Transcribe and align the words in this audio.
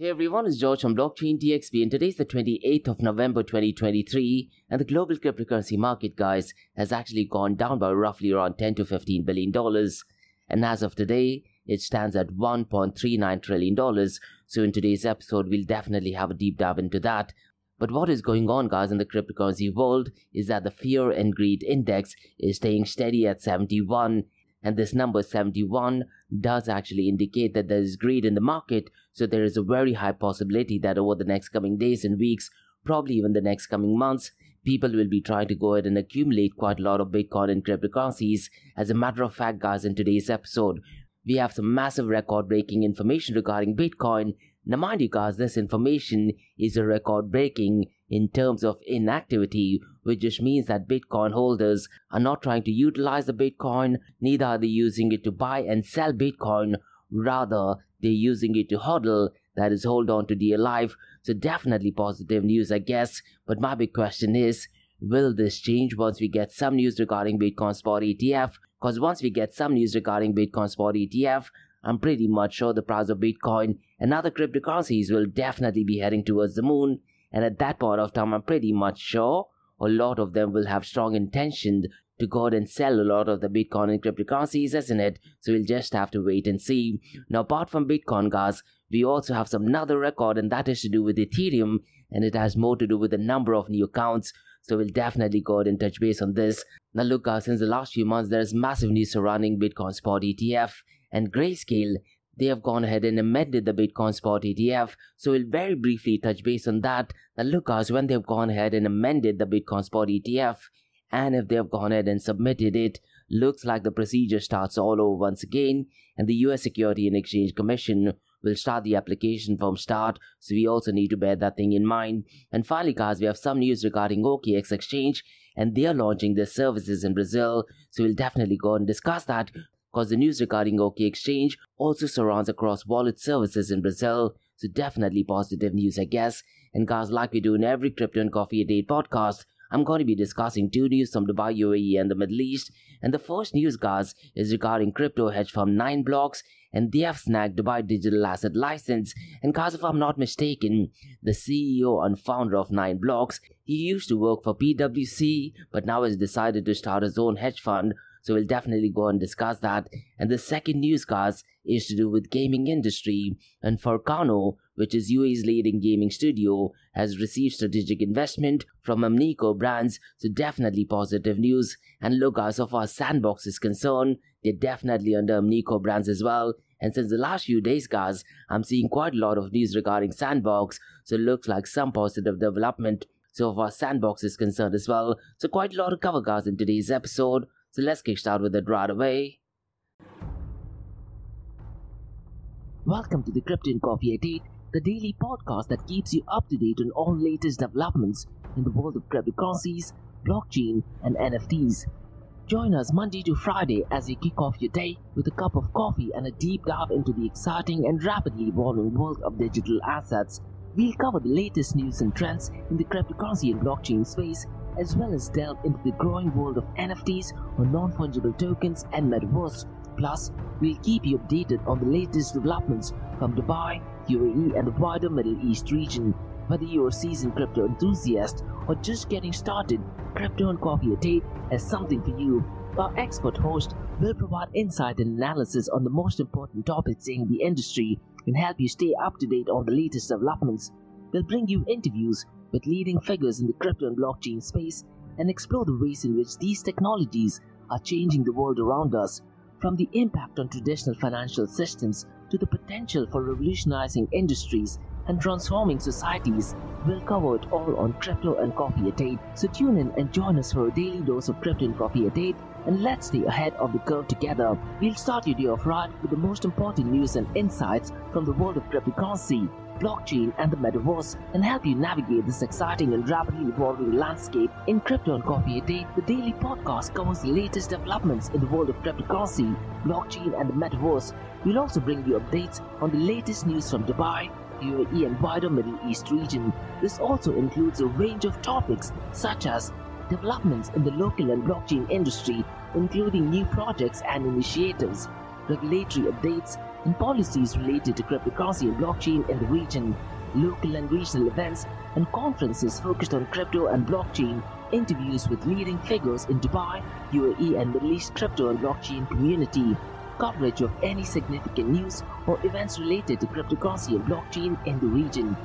Hey 0.00 0.08
everyone, 0.08 0.46
it's 0.46 0.56
George 0.56 0.80
from 0.80 0.96
Blockchain 0.96 1.38
DXB 1.38 1.82
and 1.82 1.90
today's 1.90 2.16
the 2.16 2.24
28th 2.24 2.88
of 2.88 3.02
November 3.02 3.42
2023 3.42 4.50
and 4.70 4.80
the 4.80 4.84
global 4.86 5.14
cryptocurrency 5.16 5.76
market 5.76 6.16
guys 6.16 6.54
has 6.74 6.90
actually 6.90 7.26
gone 7.26 7.54
down 7.54 7.78
by 7.78 7.92
roughly 7.92 8.32
around 8.32 8.56
10 8.56 8.76
to 8.76 8.86
15 8.86 9.26
billion 9.26 9.50
dollars. 9.50 10.02
And 10.48 10.64
as 10.64 10.82
of 10.82 10.94
today 10.94 11.44
it 11.66 11.82
stands 11.82 12.16
at 12.16 12.28
1.39 12.28 13.42
trillion 13.42 13.74
dollars. 13.74 14.20
So 14.46 14.62
in 14.62 14.72
today's 14.72 15.04
episode 15.04 15.50
we'll 15.50 15.66
definitely 15.66 16.12
have 16.12 16.30
a 16.30 16.34
deep 16.34 16.56
dive 16.56 16.78
into 16.78 16.98
that. 17.00 17.34
But 17.78 17.90
what 17.90 18.08
is 18.08 18.22
going 18.22 18.48
on 18.48 18.68
guys 18.68 18.90
in 18.90 18.96
the 18.96 19.04
cryptocurrency 19.04 19.70
world 19.70 20.12
is 20.32 20.46
that 20.46 20.64
the 20.64 20.70
fear 20.70 21.10
and 21.10 21.34
greed 21.34 21.62
index 21.62 22.14
is 22.38 22.56
staying 22.56 22.86
steady 22.86 23.26
at 23.26 23.42
71 23.42 24.24
and 24.62 24.76
this 24.76 24.94
number 24.94 25.22
71 25.22 26.04
does 26.40 26.68
actually 26.68 27.08
indicate 27.08 27.54
that 27.54 27.68
there 27.68 27.80
is 27.80 27.96
greed 27.96 28.24
in 28.24 28.34
the 28.34 28.40
market 28.40 28.90
so 29.20 29.26
there 29.26 29.44
is 29.44 29.58
a 29.58 29.62
very 29.62 29.92
high 29.92 30.12
possibility 30.12 30.78
that 30.78 30.96
over 30.96 31.14
the 31.14 31.30
next 31.30 31.50
coming 31.50 31.76
days 31.76 32.06
and 32.06 32.18
weeks 32.18 32.48
probably 32.86 33.16
even 33.16 33.34
the 33.34 33.40
next 33.42 33.66
coming 33.66 33.98
months 33.98 34.30
people 34.64 34.90
will 34.90 35.08
be 35.08 35.20
trying 35.20 35.46
to 35.46 35.54
go 35.54 35.74
ahead 35.74 35.84
and 35.84 35.98
accumulate 35.98 36.56
quite 36.56 36.80
a 36.80 36.82
lot 36.82 37.02
of 37.02 37.08
bitcoin 37.08 37.50
and 37.50 37.62
cryptocurrencies. 37.62 38.48
As 38.78 38.88
a 38.88 38.94
matter 38.94 39.22
of 39.22 39.34
fact 39.34 39.58
guys 39.58 39.84
in 39.84 39.94
today's 39.94 40.30
episode 40.30 40.80
we 41.26 41.34
have 41.34 41.52
some 41.52 41.74
massive 41.74 42.06
record 42.06 42.48
breaking 42.48 42.82
information 42.82 43.34
regarding 43.34 43.76
bitcoin. 43.76 44.32
Now 44.64 44.78
mind 44.78 45.02
you 45.02 45.10
guys 45.10 45.36
this 45.36 45.58
information 45.58 46.32
is 46.58 46.78
a 46.78 46.86
record 46.86 47.30
breaking 47.30 47.84
in 48.08 48.28
terms 48.28 48.64
of 48.64 48.78
inactivity, 48.86 49.80
which 50.02 50.20
just 50.20 50.40
means 50.40 50.66
that 50.66 50.88
Bitcoin 50.88 51.32
holders 51.32 51.88
are 52.10 52.18
not 52.18 52.42
trying 52.42 52.64
to 52.64 52.70
utilize 52.72 53.26
the 53.26 53.32
Bitcoin, 53.32 53.98
neither 54.20 54.44
are 54.44 54.58
they 54.58 54.66
using 54.66 55.12
it 55.12 55.22
to 55.22 55.30
buy 55.30 55.60
and 55.60 55.86
sell 55.86 56.12
Bitcoin, 56.12 56.74
rather, 57.10 57.76
they're 58.00 58.10
using 58.10 58.56
it 58.56 58.68
to 58.70 58.78
hodl, 58.78 59.30
that 59.56 59.72
is, 59.72 59.84
hold 59.84 60.10
on 60.10 60.26
to 60.28 60.34
dear 60.34 60.58
life. 60.58 60.94
So, 61.22 61.34
definitely 61.34 61.90
positive 61.90 62.44
news, 62.44 62.72
I 62.72 62.78
guess. 62.78 63.20
But 63.46 63.60
my 63.60 63.74
big 63.74 63.92
question 63.92 64.36
is 64.36 64.68
will 65.00 65.34
this 65.34 65.58
change 65.58 65.96
once 65.96 66.20
we 66.20 66.28
get 66.28 66.52
some 66.52 66.76
news 66.76 67.00
regarding 67.00 67.38
Bitcoin 67.38 67.74
Spot 67.74 68.02
ETF? 68.02 68.54
Because 68.80 69.00
once 69.00 69.22
we 69.22 69.30
get 69.30 69.54
some 69.54 69.74
news 69.74 69.94
regarding 69.94 70.34
Bitcoin 70.34 70.70
Spot 70.70 70.94
ETF, 70.94 71.46
I'm 71.82 71.98
pretty 71.98 72.28
much 72.28 72.54
sure 72.54 72.72
the 72.72 72.82
price 72.82 73.08
of 73.08 73.18
Bitcoin 73.18 73.78
and 73.98 74.12
other 74.12 74.30
cryptocurrencies 74.30 75.10
will 75.10 75.26
definitely 75.26 75.84
be 75.84 75.98
heading 75.98 76.24
towards 76.24 76.54
the 76.54 76.62
moon. 76.62 77.00
And 77.32 77.44
at 77.44 77.58
that 77.58 77.78
point 77.78 78.00
of 78.00 78.12
time, 78.12 78.34
I'm 78.34 78.42
pretty 78.42 78.72
much 78.72 78.98
sure 78.98 79.48
a 79.80 79.88
lot 79.88 80.18
of 80.18 80.34
them 80.34 80.52
will 80.52 80.66
have 80.66 80.84
strong 80.84 81.14
intention 81.14 81.84
to 82.20 82.26
go 82.26 82.46
out 82.46 82.54
and 82.54 82.68
sell 82.68 83.00
a 83.00 83.02
lot 83.02 83.28
of 83.28 83.40
the 83.40 83.48
Bitcoin 83.48 83.90
and 83.90 84.02
cryptocurrencies, 84.02 84.74
isn't 84.74 85.00
it? 85.00 85.18
So 85.40 85.52
we'll 85.52 85.64
just 85.64 85.92
have 85.92 86.10
to 86.12 86.24
wait 86.24 86.46
and 86.46 86.60
see. 86.60 87.00
Now, 87.28 87.40
apart 87.40 87.70
from 87.70 87.88
Bitcoin, 87.88 88.30
guys, 88.30 88.62
we 88.90 89.04
also 89.04 89.34
have 89.34 89.48
some 89.48 89.66
another 89.66 89.98
record, 89.98 90.38
and 90.38 90.50
that 90.52 90.68
is 90.68 90.82
to 90.82 90.88
do 90.88 91.02
with 91.02 91.16
Ethereum, 91.16 91.78
and 92.10 92.24
it 92.24 92.34
has 92.34 92.56
more 92.56 92.76
to 92.76 92.86
do 92.86 92.98
with 92.98 93.10
the 93.10 93.18
number 93.18 93.54
of 93.54 93.68
new 93.68 93.84
accounts. 93.84 94.32
So 94.62 94.76
we'll 94.76 94.88
definitely 94.88 95.40
go 95.40 95.58
ahead 95.58 95.68
and 95.68 95.80
touch 95.80 96.00
base 96.00 96.20
on 96.20 96.34
this. 96.34 96.64
Now, 96.94 97.04
look, 97.04 97.24
guys, 97.24 97.46
since 97.46 97.60
the 97.60 97.66
last 97.66 97.94
few 97.94 98.04
months, 98.04 98.30
there 98.30 98.40
is 98.40 98.54
massive 98.54 98.90
news 98.90 99.12
surrounding 99.12 99.58
Bitcoin 99.58 99.94
Spot 99.94 100.22
ETF 100.22 100.72
and 101.12 101.32
Grayscale 101.32 101.96
they 102.40 102.46
have 102.46 102.62
gone 102.62 102.84
ahead 102.84 103.04
and 103.04 103.18
amended 103.18 103.66
the 103.66 103.74
Bitcoin 103.74 104.14
Spot 104.14 104.42
ETF. 104.42 104.94
So 105.18 105.32
we'll 105.32 105.44
very 105.46 105.74
briefly 105.74 106.18
touch 106.18 106.42
base 106.42 106.66
on 106.66 106.80
that. 106.80 107.12
Now 107.36 107.44
look 107.44 107.66
guys, 107.66 107.92
when 107.92 108.06
they've 108.06 108.24
gone 108.24 108.48
ahead 108.48 108.72
and 108.72 108.86
amended 108.86 109.38
the 109.38 109.44
Bitcoin 109.44 109.84
Spot 109.84 110.08
ETF, 110.08 110.56
and 111.12 111.34
if 111.34 111.48
they've 111.48 111.70
gone 111.70 111.92
ahead 111.92 112.08
and 112.08 112.22
submitted 112.22 112.76
it, 112.76 113.00
looks 113.30 113.64
like 113.64 113.82
the 113.82 113.90
procedure 113.90 114.40
starts 114.40 114.76
all 114.76 115.00
over 115.00 115.16
once 115.16 115.42
again, 115.42 115.86
and 116.16 116.28
the 116.28 116.34
US 116.46 116.62
Security 116.62 117.06
and 117.06 117.16
Exchange 117.16 117.54
Commission 117.54 118.14
will 118.42 118.56
start 118.56 118.84
the 118.84 118.96
application 118.96 119.56
from 119.58 119.76
start, 119.76 120.18
so 120.38 120.54
we 120.54 120.66
also 120.66 120.92
need 120.92 121.08
to 121.08 121.16
bear 121.16 121.36
that 121.36 121.56
thing 121.56 121.72
in 121.72 121.86
mind. 121.86 122.24
And 122.50 122.66
finally, 122.66 122.94
guys, 122.94 123.20
we 123.20 123.26
have 123.26 123.36
some 123.36 123.58
news 123.58 123.84
regarding 123.84 124.22
OKX 124.22 124.72
Exchange, 124.72 125.24
and 125.56 125.74
they 125.74 125.86
are 125.86 125.94
launching 125.94 126.34
their 126.34 126.46
services 126.46 127.04
in 127.04 127.14
Brazil, 127.14 127.66
so 127.90 128.04
we'll 128.04 128.14
definitely 128.14 128.56
go 128.56 128.74
and 128.74 128.86
discuss 128.86 129.24
that 129.24 129.50
because 129.92 130.10
the 130.10 130.16
news 130.16 130.40
regarding 130.40 130.78
OKX 130.78 131.06
Exchange 131.06 131.58
also 131.76 132.06
surrounds 132.06 132.48
across 132.48 132.86
wallet 132.86 133.18
services 133.18 133.70
in 133.70 133.82
Brazil. 133.82 134.36
So 134.56 134.68
definitely 134.68 135.24
positive 135.24 135.74
news, 135.74 135.98
I 135.98 136.04
guess. 136.04 136.42
And 136.72 136.86
guys, 136.86 137.10
like 137.10 137.32
we 137.32 137.40
do 137.40 137.54
in 137.54 137.64
every 137.64 137.90
Crypto 137.90 138.20
and 138.20 138.30
Coffee 138.30 138.62
at 138.62 138.70
8 138.70 138.86
podcast, 138.88 139.46
I'm 139.70 139.84
going 139.84 140.00
to 140.00 140.04
be 140.04 140.14
discussing 140.14 140.70
two 140.70 140.88
news 140.88 141.12
from 141.12 141.26
Dubai, 141.26 141.58
UAE, 141.58 142.00
and 142.00 142.10
the 142.10 142.14
Middle 142.14 142.40
East. 142.40 142.72
And 143.02 143.14
the 143.14 143.18
first 143.18 143.54
news, 143.54 143.76
guys, 143.76 144.14
is 144.34 144.52
regarding 144.52 144.92
crypto 144.92 145.30
hedge 145.30 145.52
fund 145.52 145.76
9 145.76 146.02
blocks, 146.02 146.42
and 146.72 146.92
they 146.92 147.00
have 147.00 147.18
snagged 147.18 147.58
Dubai 147.58 147.86
Digital 147.86 148.26
Asset 148.26 148.54
License. 148.54 149.14
And 149.42 149.54
guys, 149.54 149.74
if 149.74 149.84
I'm 149.84 149.98
not 149.98 150.18
mistaken, 150.18 150.90
the 151.22 151.32
CEO 151.32 152.04
and 152.04 152.18
founder 152.18 152.56
of 152.56 152.70
9 152.70 152.98
blocks, 152.98 153.40
he 153.62 153.74
used 153.74 154.08
to 154.08 154.18
work 154.18 154.44
for 154.44 154.56
PwC, 154.56 155.52
but 155.72 155.86
now 155.86 156.02
has 156.02 156.16
decided 156.16 156.64
to 156.64 156.74
start 156.74 157.02
his 157.02 157.18
own 157.18 157.36
hedge 157.36 157.60
fund 157.60 157.94
so 158.22 158.34
we'll 158.34 158.44
definitely 158.44 158.90
go 158.90 159.08
and 159.08 159.18
discuss 159.18 159.60
that. 159.60 159.88
And 160.18 160.30
the 160.30 160.38
second 160.38 160.80
news, 160.80 160.90
newscast 160.90 161.44
is 161.64 161.86
to 161.86 161.96
do 161.96 162.08
with 162.08 162.30
gaming 162.30 162.66
industry. 162.66 163.36
And 163.62 163.80
Forcano, 163.80 164.56
which 164.80 164.94
is 164.94 165.12
UAE's 165.12 165.44
leading 165.44 165.78
gaming 165.78 166.10
studio, 166.10 166.72
has 166.94 167.20
received 167.20 167.54
strategic 167.54 168.00
investment 168.00 168.64
from 168.80 169.02
Animoca 169.02 169.56
Brands. 169.56 170.00
So 170.16 170.30
definitely 170.30 170.86
positive 170.86 171.38
news. 171.38 171.76
And 172.00 172.18
look, 172.18 172.38
as 172.38 172.56
far 172.56 172.84
as 172.84 172.94
Sandbox 172.94 173.46
is 173.46 173.58
concerned, 173.58 174.16
they're 174.42 174.54
definitely 174.54 175.14
under 175.14 175.38
Animoca 175.38 175.82
Brands 175.82 176.08
as 176.08 176.22
well. 176.24 176.54
And 176.80 176.94
since 176.94 177.10
the 177.10 177.18
last 177.18 177.44
few 177.44 177.60
days, 177.60 177.86
guys, 177.86 178.24
I'm 178.48 178.64
seeing 178.64 178.88
quite 178.88 179.12
a 179.12 179.18
lot 179.18 179.36
of 179.36 179.52
news 179.52 179.76
regarding 179.76 180.12
Sandbox. 180.12 180.78
So 181.04 181.16
it 181.16 181.20
looks 181.20 181.46
like 181.46 181.66
some 181.66 181.92
positive 181.92 182.40
development 182.40 183.04
so 183.32 183.54
far 183.54 183.70
Sandbox 183.70 184.24
is 184.24 184.38
concerned 184.38 184.74
as 184.74 184.88
well. 184.88 185.18
So 185.36 185.48
quite 185.48 185.74
a 185.74 185.76
lot 185.76 185.92
of 185.92 186.00
cover 186.00 186.22
guys 186.22 186.46
in 186.46 186.56
today's 186.56 186.90
episode. 186.90 187.44
So 187.72 187.82
let's 187.82 188.00
kick 188.00 188.16
start 188.16 188.40
with 188.40 188.56
it 188.56 188.66
right 188.66 188.88
away. 188.88 189.40
Welcome 192.86 193.22
to 193.24 193.30
the 193.30 193.42
Crypto 193.42 193.70
and 193.70 193.82
Coffee 193.82 194.18
8, 194.22 194.42
the 194.72 194.80
daily 194.80 195.16
podcast 195.20 195.66
that 195.66 195.84
keeps 195.88 196.14
you 196.14 196.22
up 196.28 196.48
to 196.48 196.56
date 196.56 196.78
on 196.80 196.92
all 196.92 197.16
latest 197.16 197.58
developments 197.58 198.26
in 198.56 198.62
the 198.62 198.70
world 198.70 198.94
of 198.94 199.08
cryptocurrencies, 199.08 199.92
blockchain, 200.24 200.84
and 201.02 201.16
NFTs. 201.16 201.86
Join 202.46 202.74
us 202.74 202.92
Monday 202.92 203.22
to 203.22 203.34
Friday 203.34 203.84
as 203.90 204.08
you 204.08 204.14
kick 204.16 204.40
off 204.40 204.60
your 204.60 204.70
day 204.70 204.96
with 205.16 205.26
a 205.26 205.32
cup 205.32 205.56
of 205.56 205.72
coffee 205.72 206.10
and 206.14 206.26
a 206.26 206.30
deep 206.32 206.64
dive 206.66 206.92
into 206.92 207.12
the 207.12 207.26
exciting 207.26 207.86
and 207.86 208.02
rapidly 208.04 208.44
evolving 208.44 208.94
world 208.94 209.20
of 209.24 209.38
digital 209.38 209.80
assets. 209.82 210.40
We'll 210.76 210.92
cover 210.92 211.18
the 211.18 211.28
latest 211.28 211.74
news 211.74 212.00
and 212.00 212.14
trends 212.14 212.52
in 212.70 212.76
the 212.76 212.84
cryptocurrency 212.84 213.50
and 213.50 213.60
blockchain 213.60 214.06
space 214.06 214.46
as 214.78 214.96
well 214.96 215.12
as 215.12 215.28
delve 215.30 215.58
into 215.64 215.80
the 215.84 215.92
growing 215.92 216.32
world 216.34 216.58
of 216.58 216.72
NFTs 216.76 217.32
or 217.58 217.66
non 217.66 217.92
fungible 217.92 218.36
tokens 218.38 218.84
and 218.92 219.12
metaverse. 219.12 219.66
Plus, 219.96 220.30
we'll 220.60 220.76
keep 220.76 221.04
you 221.04 221.18
updated 221.18 221.66
on 221.66 221.80
the 221.80 221.86
latest 221.86 222.34
developments 222.34 222.92
from 223.18 223.34
Dubai, 223.34 223.82
UAE, 224.10 224.58
and 224.58 224.66
the 224.66 224.72
wider 224.72 225.10
Middle 225.10 225.38
East 225.44 225.70
region. 225.70 226.14
Whether 226.48 226.64
you're 226.64 226.88
a 226.88 226.92
seasoned 226.92 227.36
crypto 227.36 227.66
enthusiast 227.66 228.44
or 228.66 228.74
just 228.76 229.08
getting 229.08 229.32
started, 229.32 229.80
Crypto 230.14 230.48
and 230.50 230.60
Coffee 230.60 230.92
at 230.92 231.06
8 231.06 231.22
has 231.52 231.62
something 231.62 232.02
for 232.02 232.18
you. 232.18 232.44
Our 232.78 232.92
expert 232.98 233.36
host 233.36 233.74
will 234.00 234.14
provide 234.14 234.48
insight 234.54 234.98
and 234.98 235.16
analysis 235.16 235.68
on 235.68 235.84
the 235.84 235.90
most 235.90 236.20
important 236.20 236.66
topics 236.66 237.08
in 237.08 237.28
the 237.28 237.42
industry 237.42 238.00
and 238.26 238.36
help 238.36 238.58
you 238.58 238.68
stay 238.68 238.94
up 239.02 239.18
to 239.18 239.26
date 239.26 239.48
on 239.48 239.64
the 239.66 239.72
latest 239.72 240.08
developments. 240.08 240.72
They'll 241.12 241.22
bring 241.22 241.48
you 241.48 241.64
interviews 241.68 242.26
with 242.52 242.66
leading 242.66 243.00
figures 243.00 243.40
in 243.40 243.46
the 243.46 243.52
crypto 243.54 243.86
and 243.86 243.96
blockchain 243.96 244.42
space 244.42 244.84
and 245.18 245.28
explore 245.28 245.64
the 245.64 245.78
ways 245.78 246.04
in 246.04 246.16
which 246.16 246.36
these 246.38 246.62
technologies 246.62 247.40
are 247.70 247.78
changing 247.78 248.24
the 248.24 248.32
world 248.32 248.58
around 248.58 248.94
us, 248.94 249.22
from 249.60 249.76
the 249.76 249.88
impact 249.92 250.38
on 250.38 250.48
traditional 250.48 250.94
financial 250.96 251.46
systems 251.46 252.06
to 252.30 252.38
the 252.38 252.46
potential 252.46 253.06
for 253.06 253.22
revolutionizing 253.22 254.08
industries 254.12 254.78
and 255.06 255.20
transforming 255.20 255.78
societies. 255.78 256.54
We'll 256.86 257.00
cover 257.00 257.36
it 257.36 257.52
all 257.52 257.76
on 257.76 257.92
Crypto 257.94 258.36
and 258.36 258.54
Coffee 258.54 258.88
at 258.88 259.00
8. 259.00 259.18
So 259.34 259.48
tune 259.48 259.76
in 259.76 259.92
and 259.98 260.12
join 260.12 260.38
us 260.38 260.52
for 260.52 260.68
a 260.68 260.70
daily 260.70 261.00
dose 261.00 261.28
of 261.28 261.40
Crypto 261.40 261.64
and 261.64 261.76
Coffee 261.76 262.06
at 262.06 262.16
8 262.16 262.36
and 262.66 262.82
let's 262.82 263.08
stay 263.08 263.24
ahead 263.24 263.54
of 263.54 263.72
the 263.72 263.78
curve 263.80 264.08
together. 264.08 264.58
We'll 264.80 264.94
start 264.94 265.26
your 265.26 265.36
day 265.36 265.46
off 265.46 265.66
right 265.66 265.90
with 266.02 266.10
the 266.10 266.16
most 266.16 266.44
important 266.44 266.88
news 266.88 267.16
and 267.16 267.26
insights 267.36 267.92
from 268.12 268.24
the 268.24 268.32
world 268.32 268.56
of 268.56 268.64
cryptocurrency 268.70 269.48
blockchain, 269.80 270.32
and 270.38 270.50
the 270.50 270.56
metaverse 270.56 271.16
and 271.34 271.44
help 271.44 271.66
you 271.66 271.74
navigate 271.74 272.26
this 272.26 272.42
exciting 272.42 272.92
and 272.92 273.08
rapidly 273.08 273.48
evolving 273.50 273.92
landscape. 273.92 274.50
In 274.66 274.80
Crypto 274.80 275.14
and 275.14 275.24
Coffee 275.24 275.58
at 275.58 275.70
8, 275.70 275.86
the 275.96 276.02
daily 276.02 276.32
podcast 276.34 276.94
covers 276.94 277.20
the 277.20 277.28
latest 277.28 277.70
developments 277.70 278.28
in 278.28 278.40
the 278.40 278.46
world 278.46 278.70
of 278.70 278.76
cryptocurrency, 278.76 279.56
blockchain, 279.84 280.38
and 280.38 280.48
the 280.48 280.54
metaverse. 280.54 281.12
We'll 281.44 281.58
also 281.58 281.80
bring 281.80 282.06
you 282.06 282.20
updates 282.20 282.60
on 282.82 282.90
the 282.90 282.98
latest 282.98 283.46
news 283.46 283.70
from 283.70 283.84
Dubai, 283.84 284.30
UAE, 284.60 285.06
and 285.06 285.20
wider 285.20 285.50
Middle 285.50 285.78
East 285.88 286.10
region. 286.10 286.52
This 286.82 286.98
also 286.98 287.34
includes 287.36 287.80
a 287.80 287.86
range 287.86 288.24
of 288.24 288.40
topics 288.42 288.92
such 289.12 289.46
as 289.46 289.72
developments 290.10 290.70
in 290.74 290.84
the 290.84 290.90
local 290.90 291.30
and 291.30 291.42
blockchain 291.44 291.90
industry, 291.90 292.44
including 292.74 293.30
new 293.30 293.44
projects 293.46 294.02
and 294.06 294.26
initiatives, 294.26 295.08
regulatory 295.48 296.06
updates, 296.06 296.58
and 296.84 296.98
policies 296.98 297.56
related 297.56 297.96
to 297.96 298.02
cryptocurrency 298.02 298.62
and 298.62 298.76
blockchain 298.76 299.28
in 299.28 299.38
the 299.38 299.46
region, 299.46 299.96
local 300.34 300.76
and 300.76 300.90
regional 300.90 301.28
events 301.28 301.66
and 301.96 302.10
conferences 302.12 302.80
focused 302.80 303.14
on 303.14 303.26
crypto 303.26 303.66
and 303.68 303.86
blockchain, 303.86 304.42
interviews 304.72 305.28
with 305.28 305.44
leading 305.44 305.78
figures 305.78 306.24
in 306.26 306.40
Dubai, 306.40 306.82
UAE 307.12 307.60
and 307.60 307.72
Middle 307.72 307.92
East 307.92 308.14
crypto 308.14 308.48
and 308.48 308.58
blockchain 308.58 309.08
community, 309.08 309.76
coverage 310.18 310.60
of 310.60 310.70
any 310.82 311.02
significant 311.02 311.70
news 311.70 312.02
or 312.26 312.38
events 312.44 312.78
related 312.78 313.20
to 313.20 313.26
cryptocurrency 313.26 313.96
and 313.96 314.04
blockchain 314.04 314.66
in 314.66 314.78
the 314.78 314.86
region. 314.86 315.36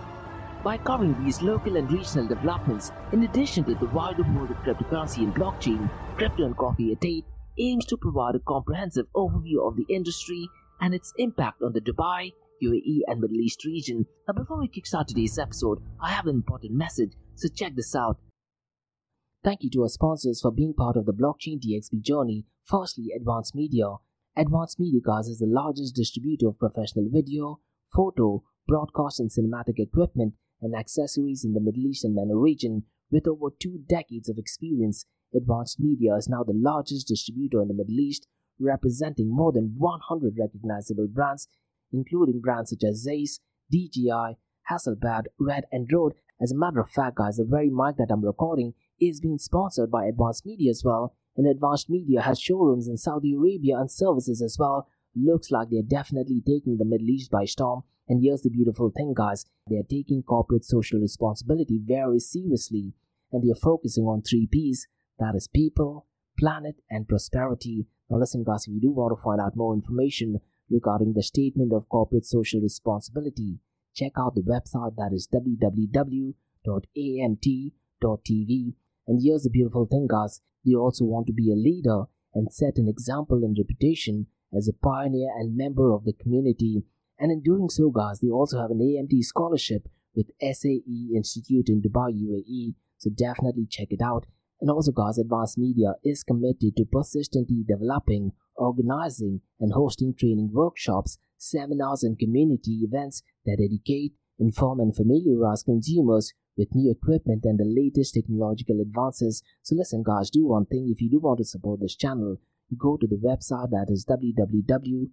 By 0.64 0.78
covering 0.78 1.24
these 1.24 1.42
local 1.42 1.78
and 1.78 1.92
regional 1.92 2.28
developments, 2.28 2.92
in 3.12 3.24
addition 3.24 3.64
to 3.66 3.76
the 3.76 3.86
wider 3.88 4.24
world 4.24 4.52
of 4.52 4.58
cryptocurrency 4.64 5.20
and 5.20 5.34
blockchain, 5.34 5.90
Crypto 6.18 6.46
and 6.46 6.58
Coffee 6.58 6.92
at 6.92 7.06
8 7.06 7.26
aims 7.60 7.86
to 7.86 7.98
provide 7.98 8.36
a 8.36 8.40
comprehensive 8.40 9.06
overview 9.16 9.66
of 9.66 9.76
the 9.78 9.86
industry 9.90 10.50
and 10.80 10.94
its 10.94 11.13
impact 11.18 11.62
on 11.62 11.74
the 11.74 11.81
Dubai, 11.81 12.33
UAE, 12.63 13.01
and 13.07 13.22
Middle 13.22 13.38
East 13.38 13.66
region. 13.66 14.06
Now, 14.27 14.33
before 14.33 14.60
we 14.60 14.68
kickstart 14.68 15.07
today's 15.07 15.38
episode, 15.38 15.80
I 16.01 16.12
have 16.12 16.25
an 16.25 16.36
important 16.36 16.74
message, 16.74 17.13
so 17.36 17.48
check 17.48 17.75
this 17.75 17.95
out. 17.95 18.18
Thank 19.44 19.63
you 19.63 19.69
to 19.72 19.83
our 19.83 19.89
sponsors 19.89 20.42
for 20.42 20.51
being 20.51 20.74
part 20.74 20.98
of 20.98 21.06
the 21.06 21.13
Blockchain 21.13 21.60
DXB 21.60 22.01
journey. 22.01 22.45
Firstly, 22.63 23.10
Advanced 23.16 23.54
Media. 23.54 23.98
Advanced 24.36 24.80
Media 24.80 25.00
Guys 25.06 25.27
is 25.27 25.39
the 25.39 25.45
largest 25.45 25.95
distributor 25.95 26.48
of 26.48 26.57
professional 26.57 27.07
video, 27.12 27.60
photo, 27.94 28.44
broadcast, 28.68 29.19
and 29.19 29.30
cinematic 29.30 29.77
equipment 29.77 30.33
and 30.62 30.75
accessories 30.75 31.45
in 31.45 31.54
the 31.54 31.62
Middle 31.62 31.86
East 31.86 32.04
and 32.04 32.16
MENA 32.16 32.36
region. 32.36 32.83
With 33.12 33.27
over 33.27 33.48
two 33.51 33.83
decades 33.88 34.30
of 34.30 34.38
experience, 34.38 35.06
Advanced 35.33 35.80
Media 35.80 36.16
is 36.16 36.27
now 36.27 36.44
the 36.44 36.54
largest 36.54 37.07
distributor 37.07 37.62
in 37.62 37.68
the 37.68 37.74
Middle 37.74 38.00
East, 38.00 38.27
representing 38.60 39.30
more 39.30 39.52
than 39.52 39.75
100 39.78 40.36
recognizable 40.38 41.07
brands, 41.07 41.48
including 41.92 42.42
brands 42.42 42.72
such 42.72 42.84
as 42.84 43.04
Zeiss, 43.04 43.40
DJI, 43.72 44.38
Hasselblad, 44.69 45.25
Red, 45.40 45.66
and 45.72 45.88
Rode. 45.92 46.13
As 46.42 46.52
a 46.52 46.57
matter 46.57 46.80
of 46.80 46.90
fact, 46.90 47.18
guys, 47.18 47.38
the 47.38 47.46
very 47.46 47.69
mic 47.69 47.98
that 47.98 48.12
I'm 48.12 48.24
recording 48.24 48.74
is 49.00 49.19
being 49.22 49.38
sponsored 49.38 49.92
by 49.92 50.06
Advanced 50.06 50.46
Media 50.46 50.72
as 50.72 50.84
well. 50.84 51.16
And 51.38 51.48
Advanced 51.48 51.90
Media 51.90 52.22
has 52.22 52.40
showrooms 52.40 52.88
in 52.88 52.98
Saudi 52.98 53.34
Arabia 53.34 53.78
and 53.78 53.92
services 53.92 54.42
as 54.42 54.58
well. 54.60 54.88
Looks 55.16 55.51
like 55.51 55.69
they're 55.69 55.81
definitely 55.81 56.42
taking 56.46 56.78
the 56.78 56.86
Middle 56.86 57.10
East 57.10 57.31
by 57.31 57.46
storm. 57.46 57.84
And 58.08 58.22
here's 58.22 58.42
the 58.42 58.50
beautiful 58.50 58.92
thing, 58.96 59.13
guys 59.16 59.46
they're 59.68 59.81
taking 59.84 60.22
corporate 60.22 60.63
social 60.63 61.00
responsibility 61.00 61.80
very 61.84 62.19
seriously. 62.19 62.94
And 63.31 63.44
they're 63.44 63.56
focusing 63.56 64.06
on 64.06 64.22
three 64.22 64.48
P's 64.50 64.88
that 65.19 65.36
is 65.36 65.48
people, 65.48 66.06
planet, 66.38 66.75
and 66.90 67.08
prosperity. 67.08 67.88
Now, 68.10 68.18
listen, 68.18 68.44
guys, 68.44 68.68
if 68.68 68.74
you 68.74 68.81
do 68.81 68.92
want 68.92 69.18
to 69.18 69.22
find 69.22 69.42
out 69.42 69.56
more 69.56 69.74
information 69.74 70.40
regarding 70.69 71.13
the 71.13 71.24
statement 71.24 71.74
of 71.74 71.90
corporate 71.90 72.25
social 72.25 72.62
responsibility, 72.62 73.60
check 73.94 74.12
out 74.18 74.36
the 74.36 74.42
website 74.42 74.96
that 74.98 75.12
is 75.13 75.28
www.amt.tv. 75.34 76.34
And 79.07 79.22
here's 79.24 79.44
the 79.44 79.50
beautiful 79.50 79.86
thing, 79.86 80.07
guys 80.07 80.42
they 80.66 80.74
also 80.74 81.06
want 81.06 81.28
to 81.28 81.34
be 81.34 81.52
a 81.52 81.56
leader 81.56 82.06
and 82.34 82.52
set 82.52 82.78
an 82.78 82.88
example 82.88 83.44
and 83.44 83.56
reputation 83.57 84.28
as 84.56 84.68
a 84.68 84.74
pioneer 84.74 85.30
and 85.38 85.56
member 85.56 85.94
of 85.94 86.06
the 86.06 86.13
community. 86.13 86.84
And 87.19 87.31
in 87.31 87.42
doing 87.42 87.69
so, 87.69 87.92
guys, 87.92 88.19
they 88.19 88.30
also 88.30 88.60
have 88.60 88.72
an 88.72 88.80
AMT 88.80 89.24
scholarship 89.24 89.88
with 90.16 90.31
SAE 90.42 91.12
Institute 91.16 91.69
in 91.69 91.81
Dubai, 91.81 92.12
UAE. 92.12 92.74
So 92.98 93.10
definitely 93.10 93.68
check 93.69 93.90
it 93.92 94.01
out. 94.01 94.25
And 94.62 94.69
also, 94.69 94.92
guys, 94.92 95.18
Advanced 95.18 95.57
Media 95.57 95.96
is 96.04 96.24
committed 96.24 96.78
to 96.78 96.86
persistently 96.86 97.63
developing, 97.68 98.31
organizing, 98.56 99.42
and 99.60 99.74
hosting 99.74 100.13
training 100.13 100.52
workshops, 100.54 101.18
seminars, 101.38 102.04
and 102.04 102.18
community 102.18 102.80
events 102.84 103.22
that 103.46 103.62
educate, 103.63 104.13
inform, 104.40 104.80
and 104.80 104.96
familiarize 104.96 105.63
consumers 105.63 106.34
with 106.57 106.74
new 106.74 106.90
equipment 106.90 107.44
and 107.44 107.60
the 107.60 107.66
latest 107.66 108.13
technological 108.13 108.80
advances. 108.80 109.44
So, 109.62 109.75
listen, 109.75 110.04
guys, 110.04 110.30
do 110.30 110.48
one 110.48 110.66
thing. 110.66 110.90
If 110.90 111.01
you 111.01 111.10
do 111.10 111.19
want 111.19 111.40
to 111.40 111.46
support 111.46 111.81
this 111.81 111.96
channel, 111.96 112.38
go 112.78 112.98
to 112.98 113.08
the 113.08 113.18
website 113.18 113.69
that 113.72 113.88
is 113.90 114.06
www.amt.tv 114.06 115.06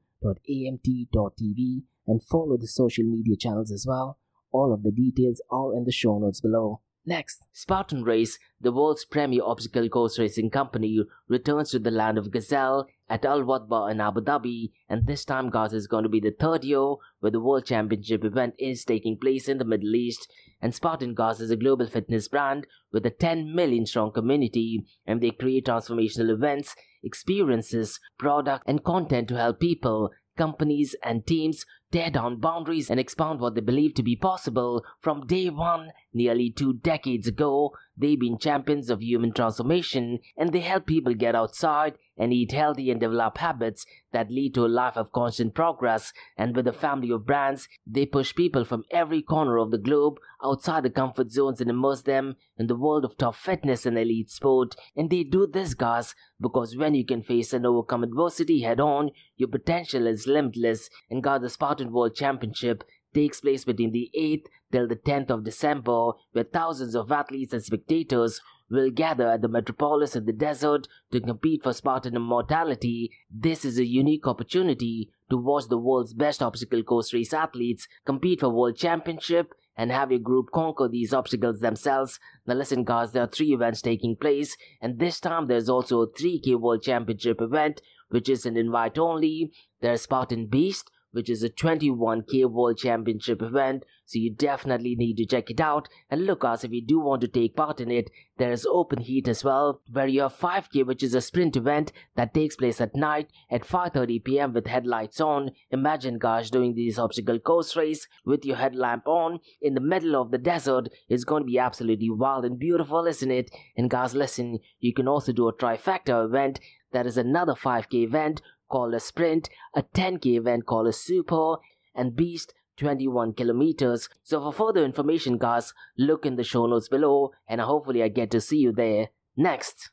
and 2.07 2.23
follow 2.23 2.57
the 2.57 2.67
social 2.67 3.05
media 3.05 3.37
channels 3.37 3.71
as 3.71 3.87
well. 3.87 4.19
All 4.53 4.73
of 4.73 4.83
the 4.83 4.93
details 4.93 5.43
are 5.51 5.75
in 5.75 5.85
the 5.85 5.93
show 5.93 6.19
notes 6.19 6.41
below. 6.41 6.81
Next, 7.05 7.45
Spartan 7.53 8.05
Race, 8.05 8.39
the 8.61 8.71
world's 8.71 9.05
premier 9.05 9.43
obstacle 9.43 9.89
course 9.89 10.21
racing 10.21 10.51
company, 10.51 11.01
returns 11.27 11.71
to 11.71 11.81
the 11.81 11.91
land 11.91 12.17
of 12.17 12.31
Gazelle 12.31 12.87
at 13.09 13.25
Al 13.25 13.43
Wathba 13.43 13.91
in 13.91 14.01
Abu 14.01 14.21
Dhabi, 14.21 14.71
and 14.89 15.05
this 15.05 15.25
time, 15.25 15.51
guys, 15.51 15.73
is 15.73 15.89
going 15.89 16.05
to 16.05 16.09
be 16.09 16.21
the 16.21 16.31
third 16.31 16.63
year 16.63 16.95
where 17.19 17.33
the 17.33 17.41
World 17.41 17.67
Championship 17.67 18.25
event 18.25 18.55
is 18.57 18.85
taking 18.85 19.19
place 19.19 19.49
in 19.49 19.59
the 19.59 19.65
Middle 19.65 19.97
East. 19.97 20.33
And 20.61 20.73
Spartan 20.73 21.15
Guys 21.15 21.41
is 21.41 21.51
a 21.51 21.57
global 21.57 21.89
fitness 21.89 22.29
brand 22.29 22.69
with 22.93 23.05
a 23.05 23.11
10 23.11 23.53
million 23.53 23.85
strong 23.85 24.13
community, 24.13 24.85
and 25.05 25.21
they 25.21 25.33
create 25.33 25.67
transformational 25.67 26.31
events, 26.31 26.77
experiences, 27.03 27.99
product, 28.17 28.63
and 28.69 28.85
content 28.85 29.27
to 29.29 29.37
help 29.37 29.59
people 29.59 30.11
companies 30.37 30.95
and 31.03 31.27
teams 31.27 31.67
tear 31.93 32.11
down 32.11 32.41
boundaries 32.41 32.91
and 32.91 32.99
expound 32.99 33.39
what 33.39 33.55
they 33.55 33.61
believe 33.61 33.95
to 33.95 34.03
be 34.03 34.17
possible 34.17 34.85
from 35.01 35.27
day 35.27 35.49
one 35.51 35.93
nearly 36.13 36.51
two 36.51 36.73
decades 36.73 37.29
ago 37.29 37.73
they've 37.97 38.19
been 38.19 38.39
champions 38.39 38.91
of 38.91 39.03
human 39.03 39.33
transformation 39.33 40.19
and 40.37 40.53
they 40.53 40.61
help 40.61 40.87
people 40.87 41.15
get 41.15 41.35
outside 41.35 41.95
and 42.17 42.33
eat 42.33 42.53
healthy 42.53 42.91
and 42.91 43.01
develop 43.01 43.39
habits 43.39 43.87
that 44.13 44.31
lead 44.31 44.55
to 44.55 44.67
a 44.67 44.69
life 44.69 44.97
of 44.97 45.13
constant 45.13 45.55
progress. 45.55 46.13
And 46.37 46.55
with 46.55 46.67
a 46.69 46.73
family 46.73 47.11
of 47.11 47.27
brands, 47.27 47.69
they 47.87 48.07
push 48.07 48.35
people 48.35 48.65
from 48.65 48.85
every 48.91 49.23
corner 49.23 49.59
of 49.59 49.71
the 49.71 49.79
globe 49.79 50.19
outside 50.45 50.83
the 50.83 50.91
comfort 50.91 51.31
zones 51.33 51.61
and 51.61 51.71
immerse 51.71 52.03
them 52.03 52.37
in 52.59 52.67
the 52.67 52.77
world 52.77 53.05
of 53.05 53.17
top 53.17 53.35
fitness 53.35 53.87
and 53.87 53.99
elite 53.99 54.31
sport. 54.31 54.75
And 54.95 55.09
they 55.09 55.25
do 55.25 55.47
this, 55.47 55.75
guys, 55.75 56.15
because 56.41 56.77
when 56.77 56.95
you 56.95 57.07
can 57.07 57.23
face 57.23 57.53
and 57.53 57.65
overcome 57.65 58.05
adversity 58.05 58.61
head 58.61 58.81
on, 58.81 59.11
your 59.37 59.49
potential 59.49 60.07
is 60.07 60.27
limitless. 60.27 60.91
And 61.11 61.23
guys, 61.23 61.41
the 61.41 61.49
Spartan 61.49 61.82
World 61.91 62.15
Championship 62.15 62.85
takes 63.15 63.41
place 63.41 63.65
between 63.65 63.93
the 63.93 64.11
8th 64.17 64.47
till 64.71 64.89
the 64.89 64.97
10th 64.97 65.31
of 65.31 65.45
December, 65.45 66.13
where 66.33 66.45
thousands 66.45 66.95
of 66.95 67.11
athletes 67.11 67.53
and 67.53 67.63
spectators 67.63 68.41
will 68.71 68.91
gather 68.91 69.29
at 69.29 69.43
the 69.43 69.49
metropolis 69.49 70.17
in 70.17 70.25
the 70.25 70.33
desert 70.33 70.89
to 71.11 71.21
compete 71.21 71.63
for 71.63 71.75
Spartan 71.75 72.17
immortality. 72.17 73.11
This 73.31 73.65
is 73.65 73.79
a 73.79 73.85
unique 73.85 74.27
opportunity 74.27 75.11
to 75.31 75.37
watch 75.37 75.69
the 75.69 75.79
world's 75.79 76.15
best 76.15 76.43
obstacle 76.43 76.83
course 76.83 77.13
race 77.13 77.35
athletes 77.35 77.87
compete 78.07 78.41
for 78.41 78.49
world 78.49 78.77
championship 78.77 79.53
and 79.77 79.91
have 79.91 80.11
your 80.11 80.21
group 80.21 80.51
conquer 80.53 80.89
these 80.89 81.13
obstacles 81.13 81.61
themselves. 81.61 82.19
Now 82.47 82.55
listen 82.55 82.85
guys, 82.85 83.13
there 83.13 83.25
are 83.25 83.29
three 83.29 83.53
events 83.53 83.83
taking 83.83 84.17
place 84.17 84.57
and 84.81 84.99
this 84.99 85.21
time 85.21 85.49
there's 85.49 85.69
also 85.69 86.01
a 86.01 86.11
3k 86.11 86.59
world 86.59 86.83
championship 86.83 87.41
event 87.41 87.83
which 88.09 88.29
is 88.29 88.47
an 88.47 88.57
invite 88.57 88.99
only. 88.99 89.53
There's 89.81 90.03
Spartan 90.03 90.47
Beast 90.47 90.91
which 91.13 91.31
is 91.31 91.43
a 91.43 91.49
21k 91.49 92.51
World 92.51 92.79
Championship 92.79 93.41
event, 93.41 93.85
so 94.05 94.19
you 94.19 94.31
definitely 94.35 94.95
need 94.97 95.17
to 95.17 95.27
check 95.27 95.51
it 95.51 95.61
out. 95.61 95.89
And 96.11 96.27
look, 96.27 96.45
us 96.45 96.65
if 96.65 96.73
you 96.73 96.85
do 96.85 96.99
want 97.01 97.21
to 97.23 97.29
take 97.29 97.57
part 97.57 97.81
in 97.81 97.91
it, 97.91 98.11
there 98.39 98.53
is 98.53 98.67
Open 98.67 99.01
Heat 99.01 99.29
as 99.29 99.45
well, 99.45 99.81
where 99.91 100.07
you 100.07 100.23
have 100.23 100.37
5k, 100.37 100.85
which 100.85 101.03
is 101.03 101.15
a 101.15 101.21
sprint 101.21 101.57
event 101.57 101.93
that 102.17 102.35
takes 102.35 102.57
place 102.57 102.81
at 102.81 102.97
night 102.97 103.29
at 103.51 103.63
5:30 103.63 104.25
p.m. 104.25 104.53
with 104.53 104.67
headlights 104.67 105.21
on. 105.21 105.53
Imagine, 105.71 106.19
guys, 106.19 106.51
doing 106.51 106.75
this 106.75 106.99
obstacle 106.99 107.39
course 107.39 107.77
race 107.77 108.09
with 108.25 108.45
your 108.45 108.57
headlamp 108.57 109.07
on 109.07 109.39
in 109.61 109.75
the 109.75 109.81
middle 109.81 110.21
of 110.21 110.31
the 110.31 110.39
desert 110.39 110.89
It's 111.09 111.25
going 111.25 111.43
to 111.43 111.47
be 111.47 111.59
absolutely 111.59 112.11
wild 112.11 112.45
and 112.45 112.59
beautiful, 112.59 113.07
isn't 113.07 113.31
it? 113.31 113.51
And 113.77 113.91
guys, 113.91 114.15
listen, 114.15 114.59
you 114.81 114.93
can 114.93 115.09
also 115.09 115.33
do 115.33 115.49
a 115.49 115.55
trifecta 115.55 116.25
event 116.25 116.61
that 116.93 117.07
is 117.07 117.17
another 117.17 117.55
5k 117.55 117.95
event 117.95 118.43
called 118.73 118.95
a 118.95 119.01
sprint, 119.01 119.51
a 119.75 119.83
10k 119.83 120.39
event 120.39 120.65
called 120.65 120.87
a 120.89 120.93
super, 120.95 121.57
and 121.95 122.17
beast 122.17 122.55
21 122.79 123.35
kilometers. 123.35 124.09
So 124.23 124.41
for 124.41 124.53
further 124.53 124.83
information 124.85 125.37
guys, 125.37 125.75
look 125.99 126.25
in 126.25 126.37
the 126.37 126.43
show 126.43 126.67
notes 126.67 126.89
below 126.89 127.33
and 127.47 127.61
hopefully 127.61 128.03
I 128.03 128.09
get 128.09 128.31
to 128.31 128.41
see 128.41 128.57
you 128.57 128.73
there. 128.73 129.09
Next. 129.37 129.91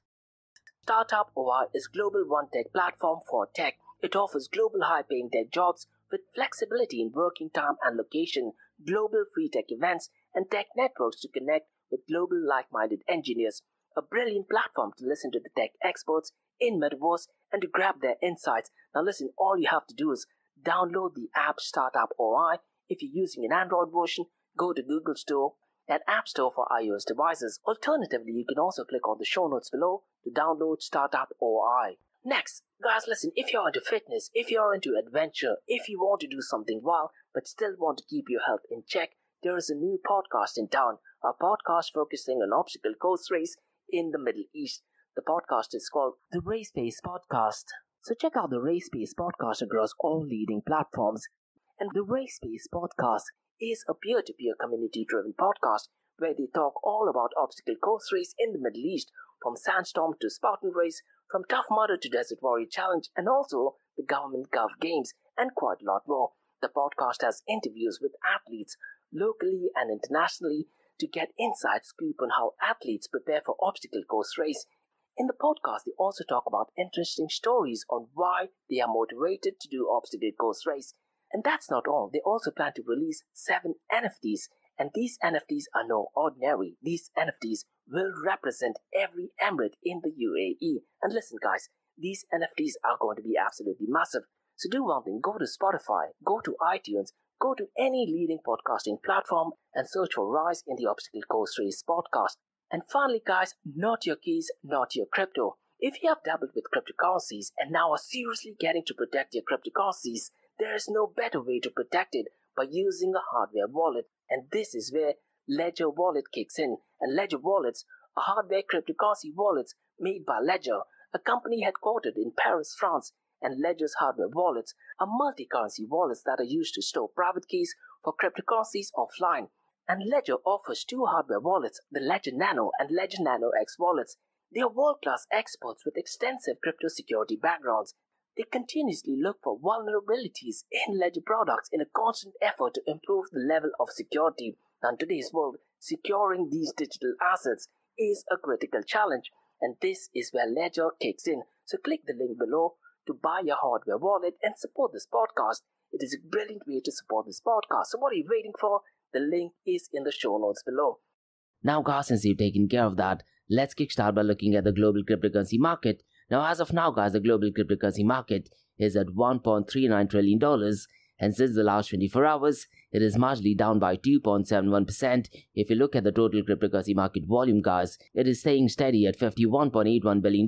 Startup 0.83 1.29
OI 1.37 1.65
is 1.73 1.87
global 1.87 2.23
one 2.25 2.47
tech 2.53 2.71
platform 2.73 3.19
for 3.29 3.49
tech. 3.53 3.75
It 4.01 4.15
offers 4.15 4.47
global 4.47 4.83
high 4.83 5.03
paying 5.03 5.29
tech 5.29 5.51
jobs 5.51 5.87
with 6.09 6.21
flexibility 6.33 7.01
in 7.01 7.11
working 7.13 7.49
time 7.49 7.75
and 7.83 7.97
location, 7.97 8.53
global 8.87 9.25
free 9.33 9.49
tech 9.49 9.65
events, 9.67 10.09
and 10.33 10.49
tech 10.49 10.67
networks 10.75 11.19
to 11.21 11.27
connect 11.27 11.67
with 11.91 12.07
global 12.07 12.41
like 12.41 12.71
minded 12.71 13.01
engineers. 13.09 13.61
A 13.97 14.01
brilliant 14.01 14.49
platform 14.49 14.93
to 14.97 15.05
listen 15.05 15.31
to 15.31 15.39
the 15.39 15.49
tech 15.55 15.71
experts 15.83 16.31
in 16.59 16.79
Metaverse 16.79 17.27
and 17.51 17.61
to 17.61 17.67
grab 17.67 18.01
their 18.01 18.15
insights. 18.21 18.71
Now, 18.93 19.01
listen, 19.01 19.31
all 19.37 19.57
you 19.57 19.67
have 19.69 19.87
to 19.87 19.95
do 19.95 20.11
is 20.11 20.25
download 20.61 21.15
the 21.15 21.29
app 21.35 21.59
Startup 21.59 22.09
OI. 22.19 22.57
If 22.87 23.01
you're 23.01 23.23
using 23.23 23.45
an 23.45 23.53
Android 23.53 23.89
version, 23.93 24.25
go 24.57 24.73
to 24.73 24.81
Google 24.81 25.15
Store 25.15 25.53
and 25.87 26.01
App 26.07 26.27
Store 26.27 26.51
for 26.53 26.67
iOS 26.71 27.05
devices. 27.05 27.59
Alternatively, 27.65 28.31
you 28.33 28.45
can 28.47 28.59
also 28.59 28.83
click 28.83 29.07
on 29.07 29.17
the 29.19 29.25
show 29.25 29.47
notes 29.47 29.69
below 29.69 30.03
to 30.23 30.31
download 30.31 30.81
Startup 30.81 31.29
OI. 31.41 31.97
Next, 32.23 32.63
guys, 32.83 33.03
listen, 33.07 33.31
if 33.35 33.53
you're 33.53 33.67
into 33.67 33.81
fitness, 33.81 34.29
if 34.33 34.51
you're 34.51 34.75
into 34.75 34.99
adventure, 35.01 35.57
if 35.67 35.87
you 35.87 35.99
want 35.99 36.21
to 36.21 36.27
do 36.27 36.41
something 36.41 36.81
wild 36.83 37.09
but 37.33 37.47
still 37.47 37.75
want 37.77 37.97
to 37.99 38.03
keep 38.09 38.25
your 38.27 38.41
health 38.45 38.61
in 38.69 38.83
check, 38.87 39.11
there 39.41 39.55
is 39.55 39.69
a 39.69 39.75
new 39.75 39.99
podcast 40.05 40.57
in 40.57 40.67
town, 40.67 40.97
a 41.23 41.31
podcast 41.41 41.93
focusing 41.93 42.37
on 42.37 42.51
obstacle 42.51 42.93
course 42.93 43.31
race 43.31 43.55
in 43.89 44.11
the 44.11 44.19
Middle 44.19 44.43
East. 44.53 44.83
The 45.19 45.33
podcast 45.33 45.75
is 45.75 45.89
called 45.91 46.13
The 46.31 46.39
Race 46.39 46.71
Pace 46.71 47.01
Podcast. 47.05 47.65
So 48.05 48.13
check 48.13 48.37
out 48.37 48.51
the 48.51 48.61
Race 48.61 48.87
Pace 48.87 49.13
Podcast 49.13 49.61
across 49.61 49.93
all 49.99 50.25
leading 50.25 50.61
platforms. 50.65 51.25
And 51.77 51.89
the 51.93 52.03
Race 52.03 52.39
Pace 52.41 52.69
Podcast 52.73 53.23
is 53.59 53.83
a 53.89 53.93
peer-to-peer 53.93 54.53
community-driven 54.61 55.33
podcast 55.37 55.89
where 56.19 56.33
they 56.33 56.47
talk 56.55 56.81
all 56.85 57.09
about 57.09 57.33
obstacle 57.37 57.75
course 57.83 58.13
race 58.13 58.33
in 58.39 58.53
the 58.53 58.59
Middle 58.59 58.79
East, 58.79 59.11
from 59.43 59.57
Sandstorm 59.57 60.13
to 60.21 60.29
Spartan 60.29 60.71
Race, 60.73 61.03
from 61.29 61.43
Tough 61.49 61.65
Mudder 61.69 61.97
to 61.97 62.07
Desert 62.07 62.39
Warrior 62.41 62.67
Challenge, 62.71 63.09
and 63.17 63.27
also 63.27 63.75
the 63.97 64.05
Government 64.05 64.47
Gov 64.55 64.69
Games, 64.79 65.11
and 65.37 65.53
quite 65.53 65.81
a 65.81 65.85
lot 65.85 66.03
more. 66.07 66.31
The 66.61 66.69
podcast 66.69 67.25
has 67.25 67.43
interviews 67.45 67.99
with 68.01 68.13
athletes 68.23 68.77
locally 69.13 69.67
and 69.75 69.91
internationally 69.91 70.67
to 71.01 71.07
get 71.07 71.33
inside 71.37 71.83
scoop 71.83 72.15
on 72.21 72.29
how 72.37 72.53
athletes 72.63 73.07
prepare 73.07 73.41
for 73.45 73.55
obstacle 73.61 74.03
course 74.09 74.37
race. 74.37 74.65
In 75.19 75.27
the 75.27 75.33
podcast, 75.33 75.83
they 75.85 75.91
also 75.99 76.23
talk 76.23 76.45
about 76.47 76.71
interesting 76.77 77.27
stories 77.29 77.85
on 77.89 78.07
why 78.13 78.47
they 78.69 78.79
are 78.79 78.87
motivated 78.87 79.59
to 79.59 79.67
do 79.67 79.89
obstacle 79.91 80.31
course 80.39 80.65
race. 80.65 80.93
And 81.33 81.43
that's 81.43 81.69
not 81.69 81.87
all. 81.87 82.09
They 82.11 82.21
also 82.25 82.51
plan 82.51 82.71
to 82.77 82.83
release 82.87 83.23
seven 83.33 83.75
NFTs 83.91 84.47
and 84.79 84.91
these 84.95 85.17
NFTs 85.21 85.65
are 85.75 85.85
no 85.85 86.07
ordinary. 86.15 86.77
These 86.81 87.11
NFTs 87.17 87.65
will 87.85 88.13
represent 88.25 88.79
every 88.97 89.31
emirate 89.43 89.75
in 89.83 89.99
the 90.01 90.09
UAE. 90.11 90.83
And 91.03 91.13
listen, 91.13 91.37
guys, 91.43 91.67
these 91.97 92.23
NFTs 92.33 92.75
are 92.85 92.97
going 92.97 93.17
to 93.17 93.21
be 93.21 93.35
absolutely 93.37 93.87
massive. 93.89 94.21
So 94.55 94.69
do 94.69 94.85
one 94.85 95.03
thing 95.03 95.19
go 95.21 95.37
to 95.37 95.45
Spotify, 95.45 96.11
go 96.25 96.39
to 96.39 96.55
iTunes, 96.65 97.09
go 97.41 97.53
to 97.55 97.67
any 97.77 98.07
leading 98.09 98.39
podcasting 98.47 99.03
platform 99.03 99.51
and 99.75 99.85
search 99.87 100.13
for 100.15 100.31
Rise 100.31 100.63
in 100.65 100.77
the 100.77 100.89
Obstacle 100.89 101.23
Course 101.29 101.59
Race 101.59 101.83
podcast. 101.87 102.37
And 102.71 102.83
finally, 102.87 103.21
guys, 103.25 103.55
not 103.65 104.05
your 104.05 104.15
keys, 104.15 104.51
not 104.63 104.95
your 104.95 105.07
crypto. 105.11 105.57
If 105.79 106.03
you 106.03 106.09
have 106.09 106.23
dabbled 106.23 106.51
with 106.53 106.65
cryptocurrencies 106.73 107.51
and 107.57 107.71
now 107.71 107.91
are 107.91 107.97
seriously 107.97 108.55
getting 108.59 108.83
to 108.85 108.93
protect 108.93 109.33
your 109.33 109.43
cryptocurrencies, 109.43 110.31
there 110.59 110.75
is 110.75 110.89
no 110.89 111.07
better 111.07 111.41
way 111.41 111.59
to 111.61 111.71
protect 111.71 112.15
it 112.15 112.27
by 112.55 112.65
using 112.69 113.13
a 113.15 113.23
hardware 113.31 113.67
wallet. 113.67 114.05
And 114.29 114.43
this 114.51 114.75
is 114.75 114.91
where 114.93 115.13
Ledger 115.47 115.89
Wallet 115.89 116.25
kicks 116.33 116.59
in. 116.59 116.77
And 117.01 117.15
Ledger 117.15 117.39
Wallets 117.39 117.85
are 118.15 118.23
hardware 118.23 118.61
cryptocurrency 118.61 119.33
wallets 119.33 119.73
made 119.99 120.25
by 120.25 120.39
Ledger, 120.39 120.81
a 121.13 121.19
company 121.19 121.65
headquartered 121.65 122.17
in 122.17 122.33
Paris, 122.37 122.75
France. 122.77 123.13
And 123.41 123.61
Ledger's 123.61 123.95
hardware 123.99 124.27
wallets 124.27 124.75
are 124.99 125.07
multi 125.07 125.47
currency 125.49 125.87
wallets 125.89 126.23
that 126.25 126.39
are 126.39 126.43
used 126.43 126.75
to 126.75 126.81
store 126.81 127.09
private 127.15 127.47
keys 127.47 127.73
for 128.03 128.13
cryptocurrencies 128.13 128.89
offline. 128.95 129.47
And 129.89 130.07
Ledger 130.07 130.37
offers 130.45 130.85
two 130.85 131.05
hardware 131.05 131.41
wallets, 131.41 131.81
the 131.91 131.99
Ledger 131.99 132.31
Nano 132.33 132.71
and 132.79 132.89
Ledger 132.91 133.21
Nano 133.21 133.49
X 133.59 133.75
wallets. 133.77 134.15
They 134.53 134.61
are 134.61 134.71
world 134.71 134.99
class 135.03 135.25
experts 135.31 135.83
with 135.83 135.97
extensive 135.97 136.61
crypto 136.63 136.87
security 136.87 137.35
backgrounds 137.35 137.95
they 138.39 138.45
continuously 138.49 139.17
look 139.21 139.39
for 139.43 139.59
vulnerabilities 139.59 140.63
in 140.71 140.97
ledger 140.97 141.19
products 141.19 141.67
in 141.73 141.81
a 141.81 141.85
constant 141.93 142.35
effort 142.41 142.75
to 142.75 142.81
improve 142.87 143.25
the 143.33 143.39
level 143.41 143.71
of 143.81 143.89
security. 143.89 144.55
In 144.81 144.97
today's 144.97 145.33
world, 145.33 145.57
securing 145.77 146.49
these 146.49 146.71
digital 146.71 147.15
assets 147.21 147.67
is 147.97 148.23
a 148.31 148.37
critical 148.37 148.81
challenge, 148.81 149.29
and 149.59 149.75
this 149.81 150.09
is 150.15 150.31
where 150.31 150.47
Ledger 150.47 150.91
kicks 151.01 151.27
in. 151.27 151.43
So, 151.65 151.77
click 151.77 152.05
the 152.05 152.13
link 152.13 152.39
below 152.39 152.75
to 153.07 153.13
buy 153.13 153.41
your 153.43 153.57
hardware 153.59 153.97
wallet 153.97 154.37
and 154.41 154.57
support 154.57 154.93
this 154.93 155.05
podcast. 155.05 155.63
It 155.91 156.01
is 156.01 156.15
a 156.15 156.25
brilliant 156.25 156.61
way 156.65 156.79
to 156.85 156.91
support 156.93 157.25
this 157.25 157.41
podcast. 157.45 157.87
So, 157.87 157.99
what 157.99 158.13
are 158.13 158.15
you 158.15 158.27
waiting 158.29 158.53
for? 158.57 158.83
The 159.13 159.19
link 159.19 159.53
is 159.65 159.89
in 159.93 160.03
the 160.03 160.11
show 160.11 160.37
notes 160.37 160.63
below. 160.63 160.99
Now, 161.63 161.81
guys, 161.81 162.07
since 162.07 162.25
you've 162.25 162.37
taken 162.37 162.67
care 162.69 162.85
of 162.85 162.97
that, 162.97 163.23
let's 163.49 163.73
kickstart 163.73 164.15
by 164.15 164.21
looking 164.21 164.55
at 164.55 164.63
the 164.63 164.71
global 164.71 165.03
cryptocurrency 165.03 165.59
market 165.59 166.03
now, 166.29 166.45
as 166.45 166.59
of 166.59 166.73
now, 166.73 166.91
guys, 166.91 167.13
the 167.13 167.19
global 167.19 167.49
cryptocurrency 167.49 168.05
market 168.05 168.49
is 168.77 168.95
at 168.95 169.07
$1.39 169.07 170.09
trillion, 170.09 170.73
and 171.19 171.35
since 171.35 171.55
the 171.55 171.63
last 171.63 171.89
24 171.89 172.25
hours, 172.25 172.67
it 172.91 173.01
is 173.01 173.17
marginally 173.17 173.57
down 173.57 173.79
by 173.79 173.97
2.71%. 173.97 175.27
If 175.55 175.69
you 175.71 175.75
look 175.75 175.95
at 175.95 176.03
the 176.03 176.11
total 176.11 176.43
cryptocurrency 176.43 176.95
market 176.95 177.23
volume, 177.25 177.61
guys, 177.61 177.97
it 178.13 178.27
is 178.27 178.41
staying 178.41 178.69
steady 178.69 179.07
at 179.07 179.17
$51.81 179.17 180.21
billion, 180.21 180.47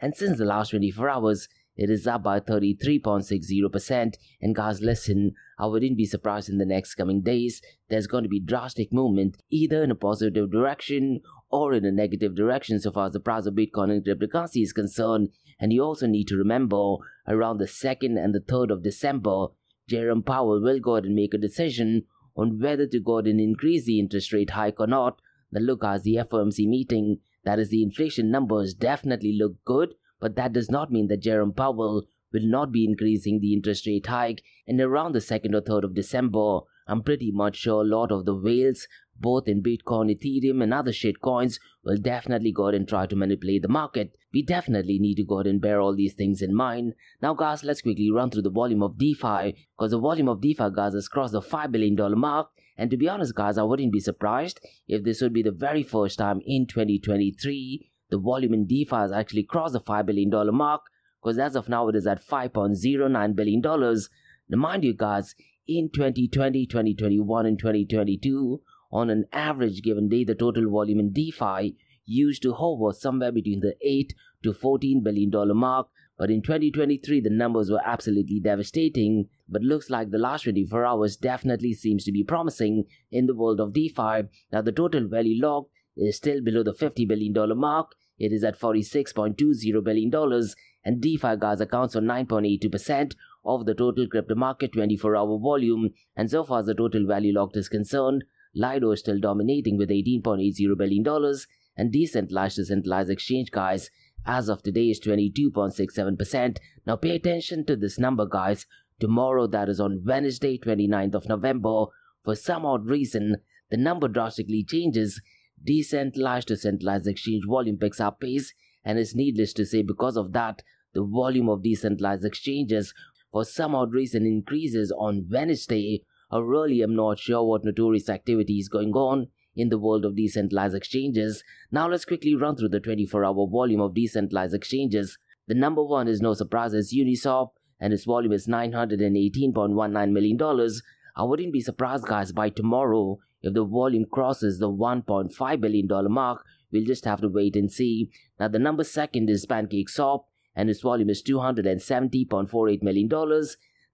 and 0.00 0.14
since 0.14 0.38
the 0.38 0.44
last 0.44 0.70
24 0.70 1.10
hours, 1.10 1.48
it 1.76 1.88
is 1.88 2.06
up 2.06 2.22
by 2.22 2.38
33.60%. 2.40 4.14
And 4.40 4.54
guys, 4.54 4.80
listen, 4.80 5.32
I 5.58 5.66
wouldn't 5.66 5.96
be 5.96 6.04
surprised 6.04 6.48
in 6.48 6.58
the 6.58 6.66
next 6.66 6.94
coming 6.96 7.22
days. 7.22 7.62
There's 7.88 8.06
going 8.06 8.24
to 8.24 8.28
be 8.28 8.40
drastic 8.40 8.92
movement, 8.92 9.38
either 9.50 9.82
in 9.82 9.90
a 9.90 9.94
positive 9.94 10.50
direction 10.50 11.20
or 11.50 11.72
in 11.72 11.84
a 11.84 11.92
negative 11.92 12.34
direction 12.34 12.80
so 12.80 12.92
far 12.92 13.06
as 13.06 13.12
the 13.12 13.20
price 13.20 13.46
of 13.46 13.54
Bitcoin 13.54 13.90
and 13.90 14.04
cryptocurrency 14.04 14.62
is 14.62 14.72
concerned. 14.72 15.30
And 15.58 15.72
you 15.72 15.82
also 15.82 16.06
need 16.06 16.28
to 16.28 16.36
remember 16.36 16.96
around 17.26 17.58
the 17.58 17.66
2nd 17.66 18.22
and 18.22 18.34
the 18.34 18.40
3rd 18.40 18.70
of 18.70 18.82
December, 18.82 19.46
Jerome 19.88 20.22
Powell 20.22 20.60
will 20.60 20.80
go 20.80 20.96
ahead 20.96 21.04
and 21.04 21.14
make 21.14 21.34
a 21.34 21.38
decision 21.38 22.04
on 22.36 22.60
whether 22.60 22.86
to 22.86 23.00
go 23.00 23.18
ahead 23.18 23.28
and 23.28 23.40
increase 23.40 23.84
the 23.84 23.98
interest 23.98 24.32
rate 24.32 24.50
hike 24.50 24.80
or 24.80 24.86
not. 24.86 25.20
The 25.50 25.60
look 25.60 25.84
as 25.84 26.02
the 26.02 26.16
FOMC 26.16 26.66
meeting, 26.66 27.18
that 27.44 27.58
is 27.58 27.68
the 27.68 27.82
inflation 27.82 28.30
numbers 28.30 28.74
definitely 28.74 29.36
look 29.38 29.62
good, 29.64 29.94
but 30.22 30.36
that 30.36 30.54
does 30.54 30.70
not 30.70 30.90
mean 30.90 31.08
that 31.08 31.20
Jerome 31.20 31.52
Powell 31.52 32.06
will 32.32 32.46
not 32.46 32.72
be 32.72 32.86
increasing 32.86 33.40
the 33.40 33.52
interest 33.52 33.86
rate 33.86 34.06
hike. 34.06 34.42
And 34.66 34.80
around 34.80 35.12
the 35.12 35.18
2nd 35.18 35.54
or 35.54 35.60
3rd 35.60 35.84
of 35.84 35.94
December, 35.94 36.60
I'm 36.86 37.02
pretty 37.02 37.30
much 37.30 37.56
sure 37.56 37.82
a 37.82 37.86
lot 37.86 38.10
of 38.10 38.24
the 38.24 38.34
whales 38.34 38.86
both 39.22 39.46
in 39.46 39.62
Bitcoin, 39.62 40.10
Ethereum, 40.10 40.62
and 40.62 40.74
other 40.74 40.92
shit 40.92 41.20
coins, 41.20 41.58
will 41.84 41.96
definitely 41.96 42.52
go 42.52 42.64
ahead 42.64 42.74
and 42.74 42.88
try 42.88 43.06
to 43.06 43.16
manipulate 43.16 43.62
the 43.62 43.68
market. 43.68 44.16
We 44.32 44.42
definitely 44.42 44.98
need 44.98 45.16
to 45.16 45.24
go 45.24 45.38
ahead 45.38 45.46
and 45.46 45.60
bear 45.60 45.80
all 45.80 45.94
these 45.94 46.14
things 46.14 46.42
in 46.42 46.54
mind. 46.54 46.94
Now, 47.20 47.34
guys, 47.34 47.62
let's 47.62 47.82
quickly 47.82 48.10
run 48.10 48.30
through 48.30 48.42
the 48.42 48.50
volume 48.50 48.82
of 48.82 48.98
DeFi, 48.98 49.54
because 49.76 49.90
the 49.92 50.00
volume 50.00 50.28
of 50.28 50.40
DeFi, 50.40 50.70
guys, 50.74 50.94
has 50.94 51.08
crossed 51.08 51.32
the 51.32 51.40
$5 51.40 51.70
billion 51.70 51.96
mark. 52.18 52.48
And 52.76 52.90
to 52.90 52.96
be 52.96 53.08
honest, 53.08 53.34
guys, 53.34 53.58
I 53.58 53.62
wouldn't 53.62 53.92
be 53.92 54.00
surprised 54.00 54.60
if 54.88 55.04
this 55.04 55.20
would 55.20 55.32
be 55.32 55.42
the 55.42 55.52
very 55.52 55.82
first 55.82 56.18
time 56.18 56.40
in 56.44 56.66
2023 56.66 57.91
the 58.12 58.18
volume 58.18 58.52
in 58.52 58.66
DeFi 58.66 58.94
has 58.94 59.10
actually 59.10 59.42
crossed 59.42 59.72
the 59.72 59.80
$5 59.80 60.04
billion 60.04 60.30
mark, 60.54 60.82
because 61.22 61.38
as 61.38 61.56
of 61.56 61.70
now, 61.70 61.88
it 61.88 61.96
is 61.96 62.06
at 62.06 62.22
$5.09 62.22 63.34
billion. 63.34 63.60
Now, 63.62 64.58
mind 64.58 64.84
you, 64.84 64.92
guys, 64.92 65.34
in 65.66 65.88
2020, 65.88 66.66
2021, 66.66 67.46
and 67.46 67.58
2022, 67.58 68.60
on 68.92 69.08
an 69.08 69.24
average 69.32 69.82
given 69.82 70.10
day, 70.10 70.24
the 70.24 70.34
total 70.34 70.70
volume 70.70 71.00
in 71.00 71.12
DeFi 71.14 71.74
used 72.04 72.42
to 72.42 72.52
hover 72.52 72.92
somewhere 72.92 73.32
between 73.32 73.60
the 73.60 73.74
8 73.80 74.12
to 74.42 74.52
14 74.52 75.02
billion 75.02 75.30
dollar 75.30 75.54
mark. 75.54 75.88
But 76.18 76.30
in 76.30 76.42
2023, 76.42 77.20
the 77.20 77.30
numbers 77.30 77.70
were 77.70 77.80
absolutely 77.82 78.40
devastating. 78.40 79.28
But 79.48 79.62
looks 79.62 79.88
like 79.88 80.10
the 80.10 80.18
last 80.18 80.42
24 80.42 80.84
hours 80.84 81.16
definitely 81.16 81.72
seems 81.72 82.04
to 82.04 82.12
be 82.12 82.24
promising 82.24 82.84
in 83.10 83.26
the 83.26 83.34
world 83.34 83.58
of 83.58 83.72
DeFi. 83.72 84.28
Now, 84.52 84.60
the 84.60 84.72
total 84.72 85.08
value 85.08 85.42
locked 85.42 85.70
is 85.96 86.16
still 86.16 86.42
below 86.42 86.62
the 86.62 86.74
50 86.74 87.06
billion 87.06 87.32
dollar 87.32 87.54
mark. 87.54 87.94
It 88.18 88.32
is 88.32 88.44
at 88.44 88.58
46.20 88.58 89.84
billion 89.84 90.10
dollars, 90.10 90.54
and 90.84 91.00
DeFi 91.00 91.36
guys 91.36 91.60
accounts 91.60 91.94
for 91.94 92.00
9.82% 92.00 93.14
of 93.44 93.66
the 93.66 93.74
total 93.74 94.06
crypto 94.06 94.34
market 94.34 94.72
24 94.72 95.16
hour 95.16 95.38
volume. 95.38 95.90
And 96.16 96.30
so 96.30 96.44
far 96.44 96.60
as 96.60 96.66
the 96.66 96.74
total 96.74 97.06
value 97.06 97.32
locked 97.34 97.56
is 97.56 97.68
concerned, 97.68 98.24
Lido 98.54 98.90
is 98.90 99.00
still 99.00 99.18
dominating 99.18 99.76
with 99.78 99.88
$18.80 99.88 100.76
billion, 100.76 101.34
and 101.76 101.92
decentralized 101.92 102.56
to 102.56 102.64
centralized 102.64 103.10
exchange 103.10 103.50
guys 103.50 103.90
as 104.26 104.48
of 104.48 104.62
today 104.62 104.90
is 104.90 105.00
22.67%. 105.00 106.58
Now 106.86 106.96
pay 106.96 107.16
attention 107.16 107.64
to 107.66 107.76
this 107.76 107.98
number 107.98 108.26
guys. 108.26 108.66
Tomorrow 109.00 109.48
that 109.48 109.68
is 109.68 109.80
on 109.80 110.04
Wednesday 110.04 110.58
29th 110.58 111.14
of 111.14 111.28
November. 111.28 111.86
For 112.24 112.36
some 112.36 112.64
odd 112.64 112.86
reason, 112.86 113.38
the 113.70 113.76
number 113.76 114.06
drastically 114.06 114.64
changes. 114.64 115.20
Decentralized 115.64 116.48
to 116.48 116.56
centralized 116.56 117.06
exchange 117.06 117.44
volume 117.46 117.76
picks 117.76 118.00
up 118.00 118.20
pace 118.20 118.52
and 118.84 118.98
it's 118.98 119.14
needless 119.14 119.52
to 119.54 119.64
say 119.64 119.82
because 119.82 120.16
of 120.16 120.32
that, 120.32 120.62
the 120.92 121.04
volume 121.04 121.48
of 121.48 121.62
decentralized 121.62 122.24
exchanges 122.24 122.92
for 123.30 123.44
some 123.44 123.74
odd 123.74 123.92
reason 123.92 124.26
increases 124.26 124.92
on 124.92 125.28
Wednesday 125.30 126.04
I 126.32 126.38
really 126.38 126.82
am 126.82 126.96
not 126.96 127.18
sure 127.18 127.44
what 127.44 127.62
notorious 127.62 128.08
activity 128.08 128.58
is 128.58 128.70
going 128.70 128.94
on 128.94 129.28
in 129.54 129.68
the 129.68 129.78
world 129.78 130.06
of 130.06 130.16
decentralized 130.16 130.74
exchanges. 130.74 131.44
Now 131.70 131.88
let's 131.90 132.06
quickly 132.06 132.34
run 132.34 132.56
through 132.56 132.70
the 132.70 132.80
24 132.80 133.22
hour 133.22 133.46
volume 133.46 133.82
of 133.82 133.92
decentralized 133.92 134.54
exchanges. 134.54 135.18
The 135.46 135.54
number 135.54 135.84
one 135.84 136.08
is 136.08 136.22
no 136.22 136.32
surprise 136.32 136.72
is 136.72 136.94
Uniswap 136.94 137.50
and 137.78 137.92
its 137.92 138.06
volume 138.06 138.32
is 138.32 138.46
$918.19 138.46 140.10
million. 140.10 140.70
I 141.14 141.22
wouldn't 141.22 141.52
be 141.52 141.60
surprised 141.60 142.06
guys 142.06 142.32
by 142.32 142.48
tomorrow 142.48 143.18
if 143.42 143.54
the 143.54 143.64
volume 143.64 144.04
crosses 144.10 144.58
the 144.58 144.70
$1.5 144.70 145.60
billion 145.60 145.88
mark. 146.12 146.44
We'll 146.70 146.84
just 146.84 147.04
have 147.04 147.20
to 147.20 147.28
wait 147.28 147.56
and 147.56 147.70
see. 147.70 148.10
Now 148.38 148.48
the 148.48 148.58
number 148.58 148.84
second 148.84 149.28
is 149.28 149.46
PancakeSwap 149.46 150.24
and 150.54 150.70
its 150.70 150.80
volume 150.80 151.10
is 151.10 151.22
$270.48 151.22 152.82
million. 152.82 153.08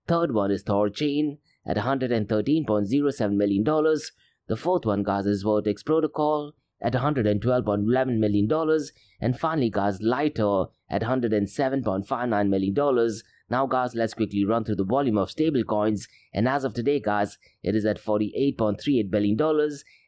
Third 0.07 0.35
one 0.35 0.51
is 0.51 0.65
Thorchain 0.65 1.39
at 1.67 1.77
$113.07 1.77 3.37
million. 3.37 3.65
The 3.65 4.57
fourth 4.57 4.87
one, 4.87 5.05
is 5.27 5.43
Vertex 5.43 5.83
Protocol 5.83 6.55
at 6.81 6.95
$112.11 6.95 8.19
million. 8.19 8.81
And 9.21 9.39
finally, 9.39 9.71
guys, 9.71 10.01
Lighter 10.01 10.65
at 10.89 11.03
$107.59 11.03 12.49
million. 12.49 13.11
Now, 13.51 13.67
guys, 13.67 13.95
let's 13.95 14.15
quickly 14.15 14.45
run 14.45 14.65
through 14.65 14.77
the 14.77 14.85
volume 14.85 15.17
of 15.17 15.31
stablecoins. 15.31 16.09
And 16.35 16.47
as 16.47 16.65
of 16.65 16.75
today, 16.75 17.01
guys, 17.01 17.39
it 17.63 17.75
is 17.75 17.87
at 17.87 18.03
$48.38 18.03 19.11
billion. 19.11 19.41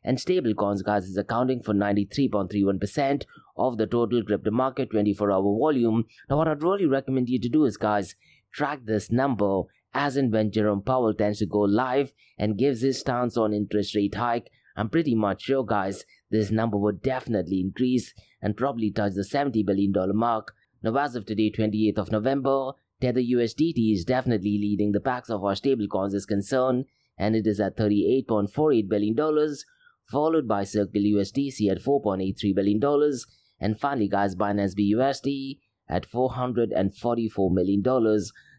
And 0.04 0.18
stablecoins, 0.18 0.84
guys, 0.84 1.04
is 1.04 1.16
accounting 1.16 1.62
for 1.62 1.72
93.31% 1.72 3.24
of 3.56 3.78
the 3.78 3.86
total 3.86 4.22
crypto 4.22 4.50
market 4.50 4.90
24 4.90 5.32
hour 5.32 5.58
volume. 5.58 6.04
Now, 6.28 6.36
what 6.36 6.48
I'd 6.48 6.62
really 6.62 6.86
recommend 6.86 7.28
you 7.28 7.40
to 7.40 7.48
do 7.48 7.64
is, 7.64 7.76
guys, 7.76 8.14
track 8.52 8.80
this 8.84 9.10
number 9.10 9.62
as 9.92 10.16
in 10.16 10.30
when 10.30 10.52
Jerome 10.52 10.82
Powell 10.82 11.14
tends 11.14 11.38
to 11.38 11.46
go 11.46 11.60
live 11.60 12.12
and 12.38 12.58
gives 12.58 12.82
his 12.82 13.00
stance 13.00 13.36
on 13.36 13.52
interest 13.52 13.94
rate 13.94 14.14
hike. 14.14 14.50
I'm 14.76 14.88
pretty 14.88 15.14
much 15.14 15.42
sure, 15.42 15.64
guys, 15.64 16.04
this 16.30 16.50
number 16.50 16.76
would 16.76 17.02
definitely 17.02 17.60
increase 17.60 18.14
and 18.40 18.56
probably 18.56 18.90
touch 18.90 19.14
the 19.14 19.22
$70 19.22 19.66
billion 19.66 19.92
mark. 20.14 20.54
Now, 20.82 20.96
as 20.96 21.16
of 21.16 21.26
today, 21.26 21.50
28th 21.50 21.98
of 21.98 22.12
November, 22.12 22.72
Tether 23.00 23.20
USDT 23.20 23.94
is 23.94 24.04
definitely 24.04 24.58
leading 24.58 24.92
the 24.92 25.00
packs 25.00 25.30
of 25.30 25.42
our 25.42 25.54
stablecoins 25.54 26.14
is 26.14 26.26
concerned, 26.26 26.84
and 27.16 27.34
it 27.34 27.46
is 27.46 27.58
at 27.60 27.76
$38.48 27.76 28.88
billion, 28.88 29.56
followed 30.10 30.46
by 30.46 30.64
Circle 30.64 31.00
USDC 31.00 31.70
at 31.70 31.82
$4.83 31.82 32.54
billion, 32.54 33.12
and 33.58 33.78
finally, 33.78 34.08
guys, 34.08 34.34
Binance 34.34 34.74
BUSD 34.74 35.58
at 35.88 36.10
$444 36.10 37.52
million. 37.52 37.82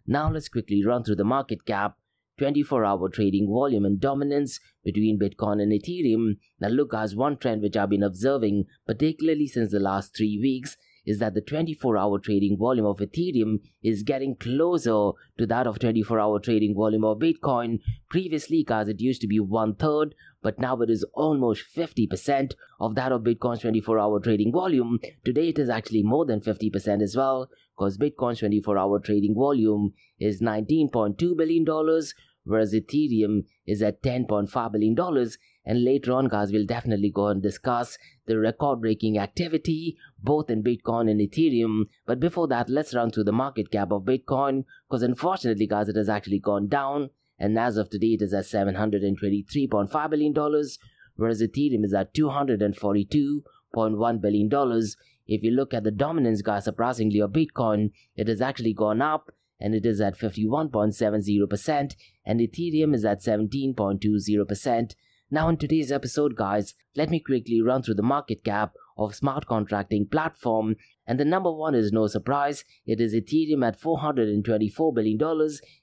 Now, 0.07 0.31
let's 0.31 0.50
quickly 0.50 0.83
run 0.86 1.03
through 1.03 1.15
the 1.15 1.24
market 1.24 1.65
cap 1.65 1.98
24 2.38 2.83
hour 2.86 3.10
trading 3.10 3.48
volume 3.48 3.86
and 3.86 4.00
dominance 4.00 4.60
between 4.83 5.19
Bitcoin 5.19 5.62
and 5.62 5.71
Ethereum. 5.71 6.38
Now, 6.60 6.69
look, 6.69 6.91
guys, 6.91 7.15
one 7.15 7.38
trend 7.38 7.62
which 7.62 7.77
I've 7.77 7.89
been 7.89 8.01
observing, 8.01 8.65
particularly 8.88 9.48
since 9.48 9.71
the 9.71 9.79
last 9.79 10.15
three 10.15 10.39
weeks, 10.41 10.75
is 11.05 11.20
that 11.20 11.34
the 11.34 11.41
24 11.41 11.98
hour 11.98 12.20
trading 12.20 12.58
volume 12.58 12.86
of 12.86 12.98
Ethereum 12.98 13.60
is 13.81 14.03
getting 14.03 14.36
closer 14.36 15.12
to 15.38 15.46
that 15.48 15.67
of 15.67 15.79
24 15.79 16.20
hour 16.20 16.39
trading 16.39 16.75
volume 16.75 17.03
of 17.03 17.20
Bitcoin. 17.20 17.79
Previously, 18.10 18.63
guys, 18.63 18.88
it 18.88 19.01
used 19.01 19.22
to 19.22 19.27
be 19.27 19.39
one 19.39 19.75
third, 19.75 20.13
but 20.41 20.60
now 20.60 20.79
it 20.81 20.89
is 20.89 21.05
almost 21.13 21.63
50% 21.75 22.53
of 22.79 22.96
that 22.96 23.12
of 23.12 23.22
Bitcoin's 23.22 23.62
24 23.62 24.00
hour 24.00 24.20
trading 24.20 24.51
volume. 24.51 25.00
Today, 25.25 25.50
it 25.50 25.60
is 25.60 25.70
actually 25.70 26.03
more 26.03 26.25
than 26.25 26.41
50% 26.41 27.01
as 27.01 27.15
well, 27.15 27.50
because 27.75 27.98
Bitcoin's 27.98 28.39
24 28.39 28.77
hour 28.77 29.00
trading 29.00 29.34
volume 29.36 29.93
is 30.20 30.41
$19.2 30.41 31.38
billion, 31.38 31.65
whereas 32.43 32.74
Ethereum 32.74 33.46
is 33.65 33.81
at 33.81 34.03
$10.5 34.03 34.72
billion. 34.72 34.96
And 35.63 35.84
later 35.84 36.13
on, 36.13 36.27
guys, 36.27 36.51
we'll 36.51 36.65
definitely 36.65 37.12
go 37.12 37.27
and 37.27 37.39
discuss 37.41 37.98
the 38.25 38.39
record 38.39 38.82
breaking 38.82 39.20
activity 39.20 39.98
both 40.22 40.50
in 40.50 40.63
Bitcoin 40.63 41.10
and 41.10 41.22
Ethereum. 41.22 41.84
But 42.06 42.20
before 42.20 42.48
that, 42.48 42.70
let's 42.70 42.96
run 42.96 43.12
through 43.12 43.25
the 43.25 43.32
market 43.32 43.72
cap 43.72 43.91
of 43.91 44.03
Bitcoin 44.03 44.65
because 44.89 45.03
unfortunately, 45.03 45.68
guys, 45.68 45.88
it 45.88 45.96
has 45.96 46.10
actually 46.10 46.39
gone 46.39 46.68
down. 46.68 47.12
And 47.38 47.58
as 47.58 47.77
of 47.77 47.89
today, 47.89 48.13
it 48.13 48.22
is 48.22 48.34
at 48.34 48.46
$723.5 48.46 50.10
billion, 50.10 50.34
whereas 51.15 51.41
Ethereum 51.41 51.86
is 51.86 51.94
at 51.94 52.13
$242.1 52.13 54.22
billion. 54.22 54.50
If 55.27 55.44
you 55.44 55.51
look 55.51 55.74
at 55.74 55.84
the 55.84 55.91
dominance, 55.91 56.41
guys, 56.41 56.65
surprisingly, 56.65 57.19
of 57.19 57.32
Bitcoin, 57.32 57.91
it 58.15 58.28
has 58.28 58.41
actually 58.41 58.74
gone 58.74 59.02
up 59.02 59.32
and 59.62 59.76
it 59.76 59.86
is 59.86 60.02
at 60.02 60.17
51.70%, 60.17 61.95
and 62.26 62.39
Ethereum 62.39 62.95
is 62.95 63.06
at 63.06 63.21
17.20%. 63.21 64.95
Now, 65.34 65.48
in 65.48 65.56
today's 65.56 65.94
episode, 65.94 66.36
guys, 66.36 66.74
let 66.94 67.10
me 67.10 67.22
quickly 67.22 67.62
run 67.62 67.84
through 67.84 67.94
the 67.94 68.04
market 68.04 68.44
cap 68.44 68.74
of 68.98 69.15
smart 69.15 69.46
contracting 69.46 70.06
platform. 70.06 70.76
And 71.08 71.17
the 71.17 71.24
number 71.24 71.50
one 71.50 71.74
is 71.74 71.94
no 71.94 72.08
surprise, 72.08 72.65
it 72.86 73.00
is 73.00 73.13
Ethereum 73.13 73.65
at 73.65 73.80
$424 73.80 74.94
billion, 74.94 75.17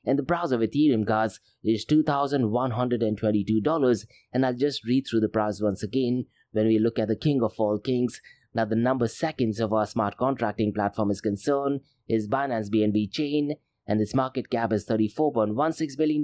and 0.05 0.19
the 0.19 0.23
price 0.23 0.51
of 0.51 0.61
Ethereum, 0.61 1.07
guys, 1.07 1.41
is 1.65 1.87
$2,122. 1.87 4.07
And 4.35 4.45
I'll 4.45 4.53
just 4.53 4.85
read 4.85 5.07
through 5.09 5.21
the 5.21 5.31
price 5.31 5.63
once 5.63 5.83
again 5.83 6.27
when 6.53 6.67
we 6.67 6.79
look 6.79 6.99
at 6.99 7.09
the 7.09 7.17
king 7.17 7.43
of 7.43 7.55
all 7.57 7.79
kings. 7.79 8.21
Now, 8.53 8.67
the 8.67 8.77
number 8.77 9.09
seconds 9.09 9.61
of 9.61 9.73
our 9.73 9.87
smart 9.87 10.19
contracting 10.19 10.75
platform 10.75 11.11
is 11.11 11.23
concerned 11.23 11.81
is 12.07 12.29
Binance 12.29 12.69
BNB 12.69 13.11
Chain 13.11 13.55
and 13.89 14.01
its 14.03 14.15
market 14.15 14.51
cap 14.51 14.73
is 14.73 14.87
$34.16 14.87 15.97
billion, 15.97 16.23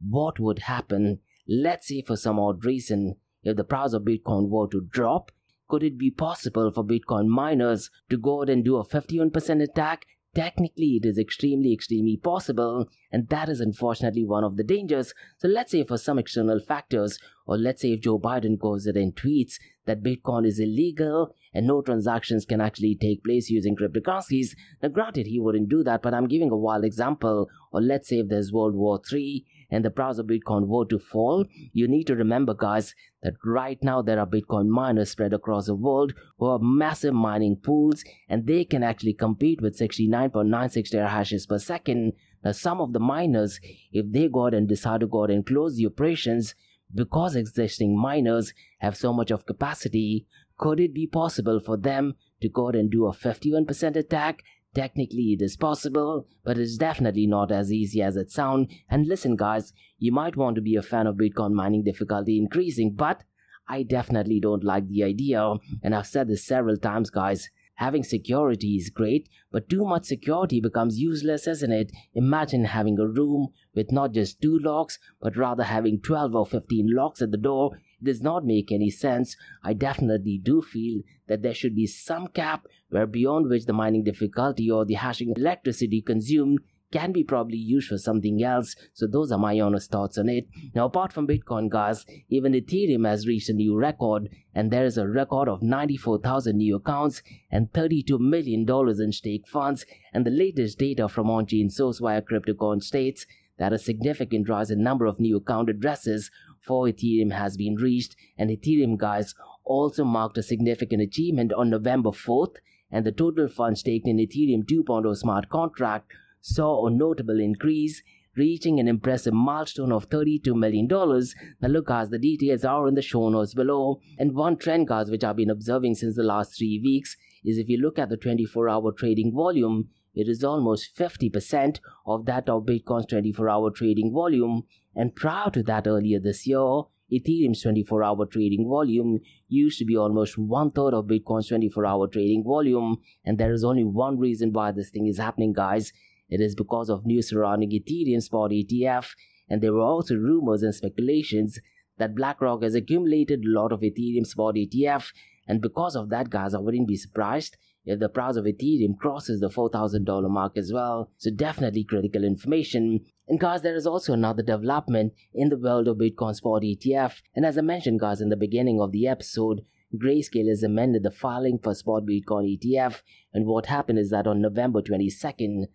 What 0.00 0.40
would 0.40 0.60
happen 0.60 1.20
Let's 1.46 1.88
say 1.88 2.02
for 2.02 2.16
some 2.16 2.38
odd 2.38 2.64
reason, 2.64 3.16
if 3.42 3.56
the 3.56 3.64
price 3.64 3.92
of 3.92 4.02
Bitcoin 4.02 4.48
were 4.48 4.68
to 4.68 4.80
drop, 4.80 5.30
could 5.68 5.82
it 5.82 5.98
be 5.98 6.10
possible 6.10 6.70
for 6.70 6.84
Bitcoin 6.84 7.26
miners 7.26 7.90
to 8.10 8.18
go 8.18 8.42
out 8.42 8.50
and 8.50 8.64
do 8.64 8.76
a 8.76 8.84
51% 8.84 9.62
attack? 9.62 10.06
Technically, 10.34 11.00
it 11.00 11.06
is 11.06 11.16
extremely, 11.16 11.72
extremely 11.72 12.16
possible, 12.16 12.88
and 13.12 13.28
that 13.28 13.48
is 13.48 13.60
unfortunately 13.60 14.24
one 14.24 14.42
of 14.42 14.56
the 14.56 14.64
dangers. 14.64 15.14
So, 15.38 15.46
let's 15.46 15.70
say 15.70 15.84
for 15.84 15.96
some 15.96 16.18
external 16.18 16.58
factors, 16.58 17.20
or 17.46 17.56
let's 17.56 17.82
say 17.82 17.92
if 17.92 18.00
Joe 18.00 18.18
Biden 18.18 18.58
goes 18.58 18.86
ahead 18.86 18.96
and 18.96 19.14
tweets 19.14 19.54
that 19.86 20.02
Bitcoin 20.02 20.44
is 20.44 20.58
illegal 20.58 21.34
and 21.52 21.68
no 21.68 21.82
transactions 21.82 22.44
can 22.44 22.60
actually 22.60 22.96
take 22.96 23.22
place 23.22 23.48
using 23.48 23.76
cryptocurrencies. 23.76 24.56
Now, 24.82 24.88
granted, 24.88 25.26
he 25.26 25.38
wouldn't 25.38 25.68
do 25.68 25.84
that, 25.84 26.02
but 26.02 26.14
I'm 26.14 26.26
giving 26.26 26.50
a 26.50 26.56
wild 26.56 26.84
example. 26.84 27.48
Or 27.70 27.80
let's 27.80 28.08
say 28.08 28.18
if 28.18 28.28
there's 28.28 28.52
World 28.52 28.74
War 28.74 29.00
III 29.12 29.46
and 29.70 29.84
the 29.84 29.90
price 29.90 30.18
of 30.18 30.26
Bitcoin 30.26 30.66
were 30.66 30.84
to 30.86 30.98
fall, 30.98 31.44
you 31.72 31.88
need 31.88 32.06
to 32.08 32.16
remember, 32.16 32.54
guys, 32.54 32.94
that 33.22 33.34
right 33.44 33.78
now 33.82 34.02
there 34.02 34.18
are 34.18 34.26
Bitcoin 34.26 34.68
miners 34.68 35.10
spread 35.10 35.32
across 35.32 35.66
the 35.66 35.74
world 35.74 36.14
who 36.38 36.50
have 36.50 36.60
massive 36.62 37.14
mining 37.14 37.56
pools 37.56 38.04
and 38.28 38.46
they 38.46 38.64
can 38.64 38.82
actually 38.82 39.14
compete 39.14 39.60
with 39.60 39.78
69.96 39.78 40.94
terahashes 40.94 41.48
per 41.48 41.58
second. 41.58 42.12
Now, 42.44 42.52
some 42.52 42.80
of 42.80 42.92
the 42.92 43.00
miners, 43.00 43.60
if 43.92 44.10
they 44.10 44.28
go 44.28 44.46
out 44.46 44.54
and 44.54 44.68
decide 44.68 45.00
to 45.00 45.06
go 45.06 45.24
out 45.24 45.30
and 45.30 45.46
close 45.46 45.76
the 45.76 45.86
operations, 45.86 46.54
because 46.94 47.34
existing 47.34 47.98
miners 47.98 48.52
have 48.78 48.96
so 48.96 49.12
much 49.12 49.30
of 49.30 49.46
capacity, 49.46 50.26
could 50.56 50.78
it 50.78 50.94
be 50.94 51.06
possible 51.06 51.58
for 51.58 51.76
them 51.76 52.14
to 52.40 52.48
go 52.48 52.68
out 52.68 52.76
and 52.76 52.90
do 52.90 53.06
a 53.06 53.12
51% 53.12 53.96
attack 53.96 54.42
Technically, 54.74 55.32
it 55.32 55.42
is 55.42 55.56
possible, 55.56 56.26
but 56.42 56.58
it's 56.58 56.76
definitely 56.76 57.26
not 57.26 57.52
as 57.52 57.72
easy 57.72 58.02
as 58.02 58.16
it 58.16 58.30
sounds. 58.30 58.72
And 58.90 59.06
listen, 59.06 59.36
guys, 59.36 59.72
you 59.98 60.10
might 60.10 60.36
want 60.36 60.56
to 60.56 60.62
be 60.62 60.74
a 60.74 60.82
fan 60.82 61.06
of 61.06 61.16
Bitcoin 61.16 61.52
mining 61.52 61.84
difficulty 61.84 62.38
increasing, 62.38 62.94
but 62.94 63.22
I 63.68 63.84
definitely 63.84 64.40
don't 64.40 64.64
like 64.64 64.88
the 64.88 65.04
idea. 65.04 65.54
And 65.82 65.94
I've 65.94 66.06
said 66.06 66.28
this 66.28 66.44
several 66.44 66.76
times, 66.76 67.10
guys. 67.10 67.50
Having 67.76 68.04
security 68.04 68.76
is 68.76 68.88
great, 68.88 69.28
but 69.50 69.68
too 69.68 69.84
much 69.84 70.04
security 70.04 70.60
becomes 70.60 71.00
useless, 71.00 71.48
isn't 71.48 71.72
it? 71.72 71.90
Imagine 72.14 72.66
having 72.66 73.00
a 73.00 73.08
room 73.08 73.48
with 73.74 73.90
not 73.90 74.12
just 74.12 74.40
two 74.40 74.58
locks, 74.60 75.00
but 75.20 75.36
rather 75.36 75.64
having 75.64 76.00
12 76.00 76.36
or 76.36 76.46
15 76.46 76.94
locks 76.94 77.20
at 77.20 77.32
the 77.32 77.36
door 77.36 77.72
does 78.04 78.22
not 78.22 78.44
make 78.44 78.70
any 78.70 78.90
sense, 78.90 79.36
I 79.62 79.72
definitely 79.72 80.38
do 80.42 80.62
feel 80.62 81.02
that 81.26 81.42
there 81.42 81.54
should 81.54 81.74
be 81.74 81.86
some 81.86 82.28
cap 82.28 82.66
where 82.90 83.06
beyond 83.06 83.48
which 83.48 83.66
the 83.66 83.72
mining 83.72 84.04
difficulty 84.04 84.70
or 84.70 84.84
the 84.84 84.94
hashing 84.94 85.32
electricity 85.36 86.00
consumed 86.00 86.60
can 86.94 87.10
be 87.10 87.24
probably 87.24 87.58
used 87.58 87.88
for 87.88 87.98
something 87.98 88.40
else. 88.40 88.76
So 88.92 89.08
those 89.08 89.32
are 89.32 89.38
my 89.38 89.58
honest 89.58 89.90
thoughts 89.90 90.16
on 90.16 90.28
it. 90.28 90.46
Now, 90.76 90.84
apart 90.86 91.12
from 91.12 91.26
Bitcoin, 91.26 91.68
guys, 91.68 92.06
even 92.28 92.52
Ethereum 92.52 93.04
has 93.08 93.26
reached 93.26 93.48
a 93.48 93.52
new 93.52 93.76
record, 93.76 94.28
and 94.54 94.70
there 94.70 94.84
is 94.84 94.96
a 94.96 95.08
record 95.08 95.48
of 95.48 95.60
94,000 95.60 96.56
new 96.56 96.76
accounts 96.76 97.20
and 97.50 97.72
32 97.72 98.16
million 98.20 98.64
dollars 98.64 99.00
in 99.00 99.10
stake 99.10 99.48
funds. 99.48 99.84
And 100.12 100.24
the 100.24 100.30
latest 100.30 100.78
data 100.78 101.08
from 101.08 101.28
on-chain 101.28 101.68
source 101.68 101.98
via 101.98 102.22
CryptoQuant 102.22 102.84
states 102.84 103.26
that 103.58 103.72
a 103.72 103.78
significant 103.78 104.48
rise 104.48 104.70
in 104.70 104.80
number 104.80 105.06
of 105.06 105.18
new 105.18 105.36
account 105.36 105.68
addresses 105.68 106.30
for 106.64 106.86
Ethereum 106.86 107.32
has 107.32 107.56
been 107.56 107.76
reached, 107.76 108.16
and 108.38 108.50
Ethereum 108.50 108.96
guys 108.96 109.34
also 109.64 110.04
marked 110.04 110.38
a 110.38 110.42
significant 110.42 111.02
achievement 111.02 111.52
on 111.52 111.70
November 111.70 112.10
4th, 112.10 112.56
and 112.90 113.04
the 113.04 113.12
total 113.12 113.48
funds 113.48 113.82
taken 113.82 114.18
in 114.18 114.26
Ethereum 114.26 114.64
2.0 114.64 115.16
smart 115.16 115.48
contract 115.48 116.12
saw 116.40 116.86
a 116.86 116.90
notable 116.90 117.40
increase, 117.40 118.02
reaching 118.36 118.78
an 118.78 118.88
impressive 118.88 119.32
milestone 119.32 119.92
of 119.92 120.08
$32 120.10 120.54
million. 120.54 120.86
Now 120.88 121.68
look 121.68 121.86
guys, 121.86 122.10
the 122.10 122.18
details 122.18 122.64
are 122.64 122.86
in 122.88 122.94
the 122.94 123.02
show 123.02 123.28
notes 123.28 123.54
below. 123.54 124.00
And 124.18 124.34
one 124.34 124.56
trend 124.56 124.88
guys 124.88 125.10
which 125.10 125.24
I've 125.24 125.36
been 125.36 125.50
observing 125.50 125.94
since 125.94 126.16
the 126.16 126.22
last 126.22 126.56
three 126.56 126.80
weeks 126.82 127.16
is 127.44 127.58
if 127.58 127.68
you 127.68 127.78
look 127.78 127.98
at 127.98 128.08
the 128.08 128.16
24 128.16 128.68
hour 128.68 128.92
trading 128.92 129.32
volume, 129.32 129.88
it 130.14 130.28
is 130.28 130.44
almost 130.44 130.96
50% 130.96 131.80
of 132.06 132.26
that 132.26 132.48
of 132.48 132.64
Bitcoin's 132.64 133.06
24 133.06 133.48
hour 133.48 133.70
trading 133.70 134.12
volume. 134.12 134.62
And 134.94 135.14
prior 135.14 135.50
to 135.50 135.62
that, 135.64 135.86
earlier 135.86 136.20
this 136.20 136.46
year, 136.46 136.82
Ethereum's 137.12 137.62
24 137.62 138.02
hour 138.02 138.26
trading 138.26 138.68
volume 138.68 139.20
used 139.48 139.78
to 139.78 139.84
be 139.84 139.96
almost 139.96 140.38
one 140.38 140.70
third 140.70 140.94
of 140.94 141.06
Bitcoin's 141.06 141.48
24 141.48 141.84
hour 141.84 142.06
trading 142.06 142.44
volume. 142.44 142.98
And 143.24 143.38
there 143.38 143.52
is 143.52 143.64
only 143.64 143.84
one 143.84 144.18
reason 144.18 144.52
why 144.52 144.72
this 144.72 144.90
thing 144.90 145.06
is 145.06 145.18
happening, 145.18 145.52
guys. 145.52 145.92
It 146.28 146.40
is 146.40 146.54
because 146.54 146.88
of 146.88 147.04
news 147.04 147.28
surrounding 147.28 147.70
Ethereum 147.70 148.22
spot 148.22 148.50
ETF. 148.50 149.10
And 149.48 149.62
there 149.62 149.72
were 149.72 149.80
also 149.80 150.14
rumors 150.14 150.62
and 150.62 150.74
speculations 150.74 151.58
that 151.98 152.14
BlackRock 152.14 152.62
has 152.62 152.74
accumulated 152.74 153.44
a 153.44 153.48
lot 153.48 153.72
of 153.72 153.80
Ethereum 153.80 154.26
spot 154.26 154.54
ETF. 154.54 155.12
And 155.46 155.60
because 155.60 155.96
of 155.96 156.08
that, 156.10 156.30
guys, 156.30 156.54
I 156.54 156.58
wouldn't 156.58 156.88
be 156.88 156.96
surprised 156.96 157.56
if 157.84 158.00
the 158.00 158.08
price 158.08 158.36
of 158.36 158.44
Ethereum 158.44 158.96
crosses 158.98 159.40
the 159.40 159.48
$4,000 159.48 160.30
mark 160.30 160.56
as 160.56 160.72
well. 160.72 161.10
So 161.18 161.30
definitely 161.30 161.84
critical 161.84 162.24
information. 162.24 163.00
And 163.28 163.38
guys, 163.38 163.62
there 163.62 163.76
is 163.76 163.86
also 163.86 164.12
another 164.12 164.42
development 164.42 165.12
in 165.34 165.48
the 165.48 165.58
world 165.58 165.88
of 165.88 165.98
Bitcoin 165.98 166.34
Spot 166.34 166.62
ETF. 166.62 167.20
And 167.34 167.44
as 167.44 167.58
I 167.58 167.62
mentioned, 167.62 168.00
guys, 168.00 168.20
in 168.20 168.30
the 168.30 168.36
beginning 168.36 168.80
of 168.80 168.92
the 168.92 169.06
episode, 169.06 169.62
Grayscale 169.96 170.48
has 170.48 170.62
amended 170.62 171.02
the 171.02 171.10
filing 171.10 171.58
for 171.62 171.74
Spot 171.74 172.02
Bitcoin 172.04 172.58
ETF. 172.58 173.02
And 173.32 173.46
what 173.46 173.66
happened 173.66 173.98
is 173.98 174.10
that 174.10 174.26
on 174.26 174.40
November 174.40 174.82
22nd, 174.82 175.66